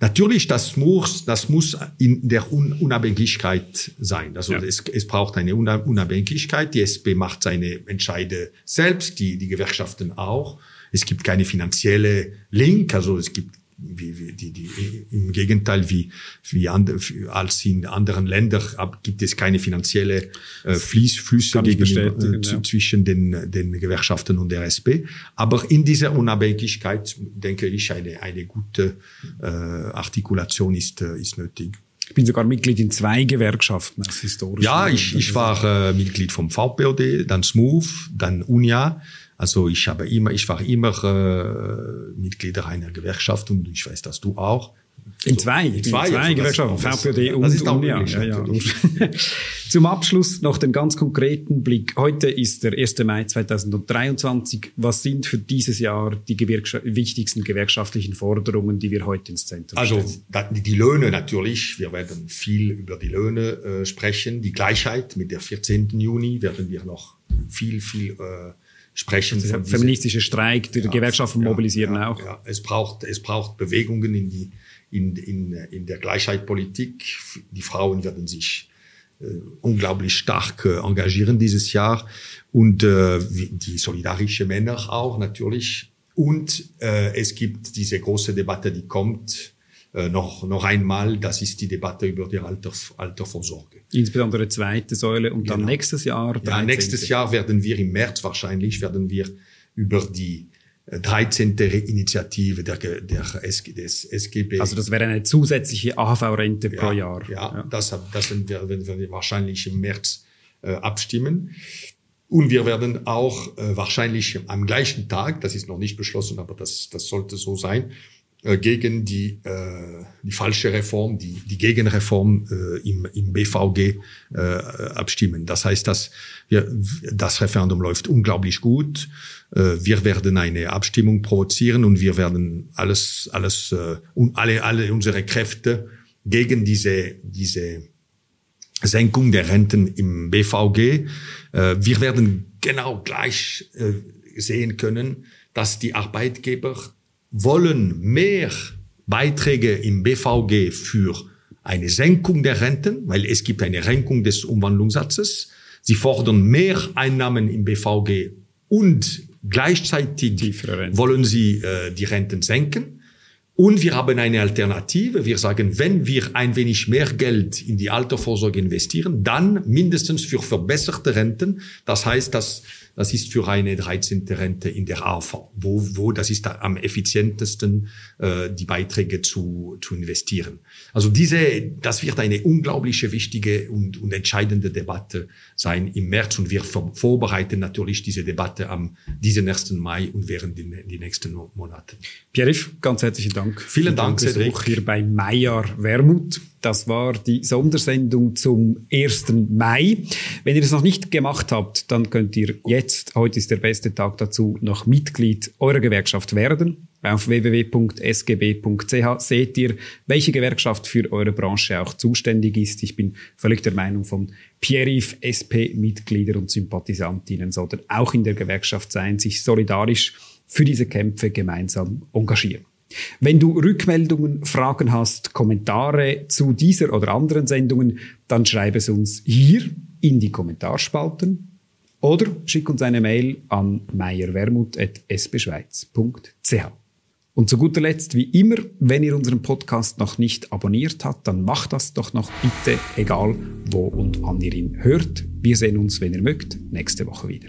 Natürlich, 0.00 0.46
das 0.46 0.78
muss, 0.78 1.26
das 1.26 1.50
muss 1.50 1.76
in 1.98 2.26
der 2.26 2.50
Unabhängigkeit 2.50 3.92
sein. 3.98 4.36
Also 4.38 4.54
ja. 4.54 4.62
es, 4.62 4.82
es 4.92 5.06
braucht 5.06 5.36
eine 5.36 5.54
Unabhängigkeit. 5.54 6.74
Die 6.74 6.80
SP 6.80 7.12
macht 7.14 7.42
seine 7.42 7.86
Entscheide 7.86 8.50
selbst, 8.64 9.18
die, 9.18 9.36
die 9.36 9.48
Gewerkschaften 9.48 10.12
auch. 10.12 10.58
Es 10.90 11.04
gibt 11.04 11.22
keine 11.24 11.44
finanzielle 11.44 12.32
Link, 12.50 12.94
also 12.94 13.18
es 13.18 13.32
gibt 13.32 13.56
wie, 13.78 14.18
wie 14.18 14.32
die, 14.32 14.52
die, 14.52 15.06
im 15.10 15.32
Gegenteil 15.32 15.88
wie, 15.90 16.10
wie 16.50 16.68
and, 16.68 16.92
als 17.28 17.64
in 17.64 17.86
anderen 17.86 18.26
Ländern 18.26 18.62
gibt 19.02 19.22
es 19.22 19.36
keine 19.36 19.58
finanzielle 19.58 20.30
äh, 20.64 20.74
Fließ, 20.74 21.18
Flüsse 21.18 21.62
gegen, 21.62 21.84
äh, 21.96 22.40
ja. 22.42 22.62
zwischen 22.62 23.04
den, 23.04 23.50
den 23.50 23.72
Gewerkschaften 23.72 24.38
und 24.38 24.50
der 24.50 24.64
SP. 24.68 25.06
Aber 25.36 25.70
in 25.70 25.84
dieser 25.84 26.16
Unabhängigkeit 26.16 27.16
denke 27.18 27.66
ich 27.66 27.92
eine, 27.92 28.22
eine 28.22 28.44
gute 28.46 28.96
äh, 29.40 29.46
Artikulation 29.46 30.74
ist, 30.74 31.02
äh, 31.02 31.16
ist 31.18 31.38
nötig. 31.38 31.72
Ich 32.06 32.14
bin 32.14 32.26
sogar 32.26 32.44
Mitglied 32.44 32.78
in 32.80 32.90
zwei 32.90 33.24
Gewerkschaften 33.24 34.02
als 34.02 34.20
historisch. 34.20 34.64
Ja, 34.64 34.88
ich, 34.88 35.14
ich 35.14 35.34
war 35.34 35.88
äh, 35.88 35.92
Mitglied 35.94 36.32
vom 36.32 36.50
VPOD, 36.50 37.24
dann 37.26 37.42
SMOVE, 37.42 37.88
dann 38.14 38.42
UNIA 38.42 39.00
Also 39.44 39.68
ich 39.68 39.88
habe 39.88 40.08
immer, 40.08 40.30
ich 40.30 40.48
war 40.48 40.62
immer 40.62 40.94
äh, 41.04 42.18
Mitglied 42.18 42.58
einer 42.60 42.90
Gewerkschaft 42.90 43.50
und 43.50 43.68
ich 43.68 43.86
weiß, 43.86 44.00
dass 44.00 44.18
du 44.18 44.38
auch. 44.38 44.72
In 45.26 45.36
zwei, 45.36 45.66
in 45.66 45.84
zwei, 45.84 46.08
zwei 46.08 46.18
also 46.18 46.34
Gewerkschaften, 46.34 46.78
VPD 46.78 47.32
und, 47.34 47.42
das 47.42 47.54
ist 47.54 47.68
auch 47.68 47.82
ja, 47.82 48.02
ja, 48.02 48.22
ja. 48.22 48.44
Zum 49.68 49.84
Abschluss 49.84 50.40
noch 50.40 50.56
den 50.56 50.72
ganz 50.72 50.96
konkreten 50.96 51.62
Blick. 51.62 51.94
Heute 51.98 52.30
ist 52.30 52.64
der 52.64 52.72
1. 52.72 53.04
Mai 53.04 53.24
2023. 53.24 54.72
Was 54.76 55.02
sind 55.02 55.26
für 55.26 55.36
dieses 55.36 55.78
Jahr 55.78 56.16
die 56.16 56.38
Gewerkschaft 56.38 56.86
wichtigsten 56.86 57.44
gewerkschaftlichen 57.44 58.14
Forderungen, 58.14 58.78
die 58.78 58.90
wir 58.90 59.04
heute 59.04 59.32
ins 59.32 59.44
Zentrum 59.44 59.76
also, 59.76 60.00
stellen? 60.00 60.22
Also 60.32 60.54
die 60.54 60.74
Löhne 60.74 61.10
natürlich. 61.10 61.78
Wir 61.78 61.92
werden 61.92 62.30
viel 62.30 62.70
über 62.70 62.96
die 62.96 63.08
Löhne 63.08 63.62
äh, 63.62 63.84
sprechen. 63.84 64.40
Die 64.40 64.52
Gleichheit 64.52 65.18
mit 65.18 65.30
der 65.30 65.40
14. 65.40 66.00
Juni 66.00 66.40
werden 66.40 66.70
wir 66.70 66.82
noch 66.86 67.18
viel, 67.50 67.82
viel 67.82 68.12
äh, 68.12 68.52
sprechen. 68.94 69.42
Der 69.42 69.64
feministische 69.64 70.20
Streik, 70.20 70.72
die 70.72 70.80
ja, 70.80 70.90
Gewerkschaften 70.90 71.42
ja, 71.42 71.48
mobilisieren 71.48 71.94
ja, 71.94 72.08
auch. 72.08 72.20
Ja. 72.20 72.40
Es 72.44 72.62
braucht, 72.62 73.04
es 73.04 73.20
braucht 73.20 73.56
Bewegungen 73.56 74.14
in 74.14 74.30
die 74.30 74.50
in, 74.90 75.16
in, 75.16 75.52
in 75.52 75.86
der 75.86 75.98
Gleichheitspolitik. 75.98 77.04
Die 77.50 77.62
Frauen 77.62 78.04
werden 78.04 78.28
sich 78.28 78.70
äh, 79.20 79.24
unglaublich 79.60 80.14
stark 80.14 80.64
äh, 80.64 80.78
engagieren 80.78 81.38
dieses 81.38 81.72
Jahr 81.72 82.08
und 82.52 82.84
äh, 82.84 83.18
die 83.20 83.78
solidarische 83.78 84.46
Männer 84.46 84.92
auch 84.92 85.18
natürlich. 85.18 85.90
Und 86.14 86.70
äh, 86.80 87.16
es 87.18 87.34
gibt 87.34 87.74
diese 87.74 87.98
große 87.98 88.34
Debatte, 88.34 88.70
die 88.70 88.86
kommt 88.86 89.53
noch, 89.94 90.42
noch 90.42 90.64
einmal, 90.64 91.18
das 91.18 91.40
ist 91.40 91.60
die 91.60 91.68
Debatte 91.68 92.06
über 92.06 92.28
die 92.28 92.40
Alter, 92.40 92.72
Altervorsorge. 92.96 93.82
Insbesondere 93.92 94.48
zweite 94.48 94.96
Säule 94.96 95.32
und 95.32 95.44
genau. 95.44 95.56
dann 95.56 95.66
nächstes 95.66 96.04
Jahr. 96.04 96.32
13. 96.32 96.50
Ja, 96.50 96.62
nächstes 96.62 97.08
Jahr 97.08 97.30
werden 97.30 97.62
wir 97.62 97.78
im 97.78 97.92
März 97.92 98.24
wahrscheinlich, 98.24 98.80
werden 98.80 99.08
wir 99.08 99.28
über 99.76 100.04
die 100.04 100.48
13. 100.86 101.56
Initiative 101.56 102.62
der, 102.62 102.76
der 102.76 103.24
SG, 103.42 103.72
des 103.72 104.04
SGB. 104.04 104.60
Also 104.60 104.76
das 104.76 104.90
wäre 104.90 105.04
eine 105.04 105.22
zusätzliche 105.22 105.96
AHV-Rente 105.96 106.68
ja, 106.72 106.80
pro 106.80 106.92
Jahr. 106.92 107.22
Ja, 107.30 107.54
ja. 107.54 107.62
das, 107.62 107.94
das 108.12 108.30
werden 108.30 108.48
wir, 108.48 108.68
werden 108.68 108.98
wir 108.98 109.10
wahrscheinlich 109.10 109.66
im 109.66 109.80
März 109.80 110.24
äh, 110.62 110.72
abstimmen. 110.74 111.54
Und 112.28 112.50
wir 112.50 112.66
werden 112.66 113.06
auch 113.06 113.56
äh, 113.56 113.76
wahrscheinlich 113.76 114.40
am 114.46 114.66
gleichen 114.66 115.08
Tag, 115.08 115.40
das 115.40 115.54
ist 115.54 115.68
noch 115.68 115.78
nicht 115.78 115.96
beschlossen, 115.96 116.38
aber 116.38 116.54
das, 116.54 116.90
das 116.90 117.06
sollte 117.06 117.36
so 117.36 117.56
sein, 117.56 117.92
äh, 118.44 118.58
gegen 118.58 119.06
die, 119.06 119.40
äh, 119.42 120.04
die 120.22 120.30
falsche 120.30 120.70
Reform, 120.72 121.18
die, 121.18 121.40
die 121.46 121.56
Gegenreform 121.56 122.46
äh, 122.50 122.88
im, 122.88 123.06
im 123.14 123.32
BVG 123.32 123.98
äh, 124.34 124.38
abstimmen. 124.94 125.46
Das 125.46 125.64
heißt, 125.64 125.86
dass 125.88 126.10
wir, 126.48 126.70
das 127.10 127.40
Referendum 127.40 127.80
läuft 127.80 128.06
unglaublich 128.06 128.60
gut. 128.60 129.08
Äh, 129.54 129.76
wir 129.80 130.04
werden 130.04 130.36
eine 130.36 130.70
Abstimmung 130.70 131.22
provozieren 131.22 131.84
und 131.84 132.00
wir 132.00 132.18
werden 132.18 132.68
alles, 132.74 133.30
alles 133.32 133.72
äh, 133.72 133.96
und 134.12 134.36
alle, 134.36 134.62
alle 134.62 134.92
unsere 134.92 135.24
Kräfte 135.24 135.88
gegen 136.26 136.66
diese, 136.66 137.14
diese 137.22 137.88
Senkung 138.82 139.32
der 139.32 139.48
Renten 139.48 139.88
im 139.88 140.30
BVG. 140.30 141.06
Äh, 141.52 141.76
wir 141.80 142.00
werden 142.02 142.58
genau 142.60 143.02
gleich 143.02 143.70
äh, 143.72 143.92
sehen 144.38 144.76
können, 144.76 145.24
dass 145.54 145.78
die 145.78 145.94
Arbeitgeber 145.94 146.76
wollen 147.36 148.00
mehr 148.00 148.50
Beiträge 149.06 149.72
im 149.74 150.04
BVG 150.04 150.70
für 150.70 151.14
eine 151.64 151.88
Senkung 151.88 152.42
der 152.44 152.60
Renten, 152.60 153.08
weil 153.08 153.26
es 153.26 153.42
gibt 153.42 153.62
eine 153.62 153.82
Senkung 153.82 154.22
des 154.22 154.44
Umwandlungssatzes. 154.44 155.50
Sie 155.82 155.94
fordern 155.94 156.42
mehr 156.42 156.80
Einnahmen 156.94 157.48
im 157.48 157.64
BVG 157.64 158.30
und 158.68 159.22
gleichzeitig 159.48 160.66
wollen 160.92 161.24
sie 161.24 161.58
äh, 161.58 161.90
die 161.90 162.04
Renten 162.04 162.40
senken. 162.40 163.00
Und 163.56 163.82
wir 163.82 163.94
haben 163.94 164.18
eine 164.18 164.40
Alternative. 164.40 165.24
Wir 165.24 165.38
sagen, 165.38 165.78
wenn 165.78 166.06
wir 166.06 166.30
ein 166.34 166.56
wenig 166.56 166.88
mehr 166.88 167.06
Geld 167.06 167.62
in 167.62 167.76
die 167.76 167.90
Altersvorsorge 167.90 168.58
investieren, 168.58 169.22
dann 169.22 169.62
mindestens 169.66 170.24
für 170.24 170.40
verbesserte 170.40 171.14
Renten. 171.14 171.60
Das 171.84 172.04
heißt, 172.04 172.34
dass 172.34 172.62
das 172.96 173.12
ist 173.12 173.32
für 173.32 173.48
eine 173.48 173.76
13. 173.76 174.24
Rente 174.30 174.68
in 174.68 174.86
der 174.86 175.06
AV, 175.06 175.50
wo, 175.54 175.82
wo 175.96 176.12
das 176.12 176.30
ist 176.30 176.46
am 176.46 176.76
effizientesten, 176.76 177.88
äh, 178.18 178.50
die 178.50 178.64
Beiträge 178.64 179.22
zu, 179.22 179.78
zu 179.80 179.94
investieren. 179.94 180.60
Also 180.92 181.08
diese, 181.08 181.62
das 181.80 182.02
wird 182.02 182.18
eine 182.20 182.42
unglaubliche 182.42 183.12
wichtige 183.12 183.70
und, 183.70 184.00
und 184.00 184.12
entscheidende 184.12 184.70
Debatte 184.70 185.28
sein 185.56 185.88
im 185.88 186.08
März 186.08 186.38
und 186.38 186.50
wir 186.50 186.62
vorbereiten 186.62 187.58
natürlich 187.58 188.02
diese 188.02 188.24
Debatte 188.24 188.68
am 188.68 188.96
diesen 189.20 189.48
1. 189.48 189.72
Mai 189.72 190.10
und 190.12 190.28
während 190.28 190.58
die, 190.58 190.84
die 190.86 190.98
nächsten 190.98 191.34
Monate. 191.54 191.96
Pierre, 192.32 192.52
ganz 192.80 193.02
herzlichen 193.02 193.32
Dank. 193.32 193.60
Vielen 193.60 193.96
Dank, 193.96 194.20
Cedric. 194.20 194.62
hier 194.64 194.84
bei 194.84 195.02
Meier 195.02 195.64
Wermut. 195.78 196.40
Das 196.64 196.88
war 196.88 197.12
die 197.12 197.44
Sondersendung 197.44 198.36
zum 198.36 198.86
1. 198.90 199.26
Mai. 199.50 199.98
Wenn 200.44 200.54
ihr 200.56 200.62
das 200.62 200.70
noch 200.70 200.80
nicht 200.80 201.10
gemacht 201.10 201.52
habt, 201.52 201.90
dann 201.92 202.08
könnt 202.08 202.38
ihr 202.38 202.54
jetzt, 202.64 203.14
heute 203.14 203.38
ist 203.38 203.50
der 203.50 203.58
beste 203.58 203.94
Tag 203.94 204.16
dazu, 204.16 204.56
noch 204.62 204.86
Mitglied 204.86 205.52
eurer 205.58 205.80
Gewerkschaft 205.80 206.34
werden. 206.34 206.88
Auf 207.02 207.28
www.sgb.ch 207.28 209.20
seht 209.20 209.58
ihr, 209.58 209.76
welche 210.06 210.32
Gewerkschaft 210.32 210.86
für 210.86 211.12
eure 211.12 211.32
Branche 211.32 211.78
auch 211.78 211.92
zuständig 211.92 212.56
ist. 212.56 212.82
Ich 212.82 212.96
bin 212.96 213.16
völlig 213.36 213.62
der 213.62 213.74
Meinung 213.74 214.04
von 214.04 214.32
Pierre-Yves, 214.62 215.18
SP-Mitglieder 215.20 216.38
und 216.38 216.50
Sympathisantinnen 216.50 217.52
sollten 217.52 217.80
auch 217.88 218.14
in 218.14 218.24
der 218.24 218.32
Gewerkschaft 218.32 218.90
sein, 218.90 219.18
sich 219.18 219.42
solidarisch 219.42 220.14
für 220.46 220.64
diese 220.64 220.86
Kämpfe 220.86 221.28
gemeinsam 221.28 222.06
engagieren. 222.14 222.64
Wenn 223.20 223.38
du 223.38 223.58
Rückmeldungen, 223.58 224.44
Fragen 224.44 224.92
hast, 224.92 225.32
Kommentare 225.32 226.26
zu 226.28 226.52
dieser 226.52 226.92
oder 226.92 227.14
anderen 227.14 227.46
Sendungen, 227.46 227.98
dann 228.28 228.44
schreib 228.46 228.76
es 228.76 228.88
uns 228.88 229.22
hier 229.24 229.62
in 230.00 230.20
die 230.20 230.30
Kommentarspalten 230.30 231.58
oder 232.00 232.26
schick 232.44 232.68
uns 232.68 232.82
eine 232.82 233.00
Mail 233.00 233.38
an 233.48 233.80
meierwermut.sbschweiz.ch. 233.92 236.54
Und 237.36 237.50
zu 237.50 237.58
guter 237.58 237.80
Letzt, 237.80 238.14
wie 238.14 238.30
immer, 238.30 238.54
wenn 238.78 239.02
ihr 239.02 239.16
unseren 239.16 239.42
Podcast 239.42 239.98
noch 239.98 240.18
nicht 240.18 240.52
abonniert 240.52 241.04
habt, 241.04 241.26
dann 241.26 241.42
macht 241.42 241.72
das 241.72 241.92
doch 241.92 242.12
noch 242.12 242.30
bitte, 242.42 242.78
egal 242.96 243.34
wo 243.70 243.86
und 243.86 244.22
wann 244.22 244.40
ihr 244.40 244.54
ihn 244.54 244.84
hört. 244.84 245.24
Wir 245.40 245.56
sehen 245.56 245.76
uns, 245.76 246.00
wenn 246.00 246.14
ihr 246.14 246.22
mögt, 246.22 246.56
nächste 246.70 247.06
Woche 247.06 247.26
wieder. 247.26 247.48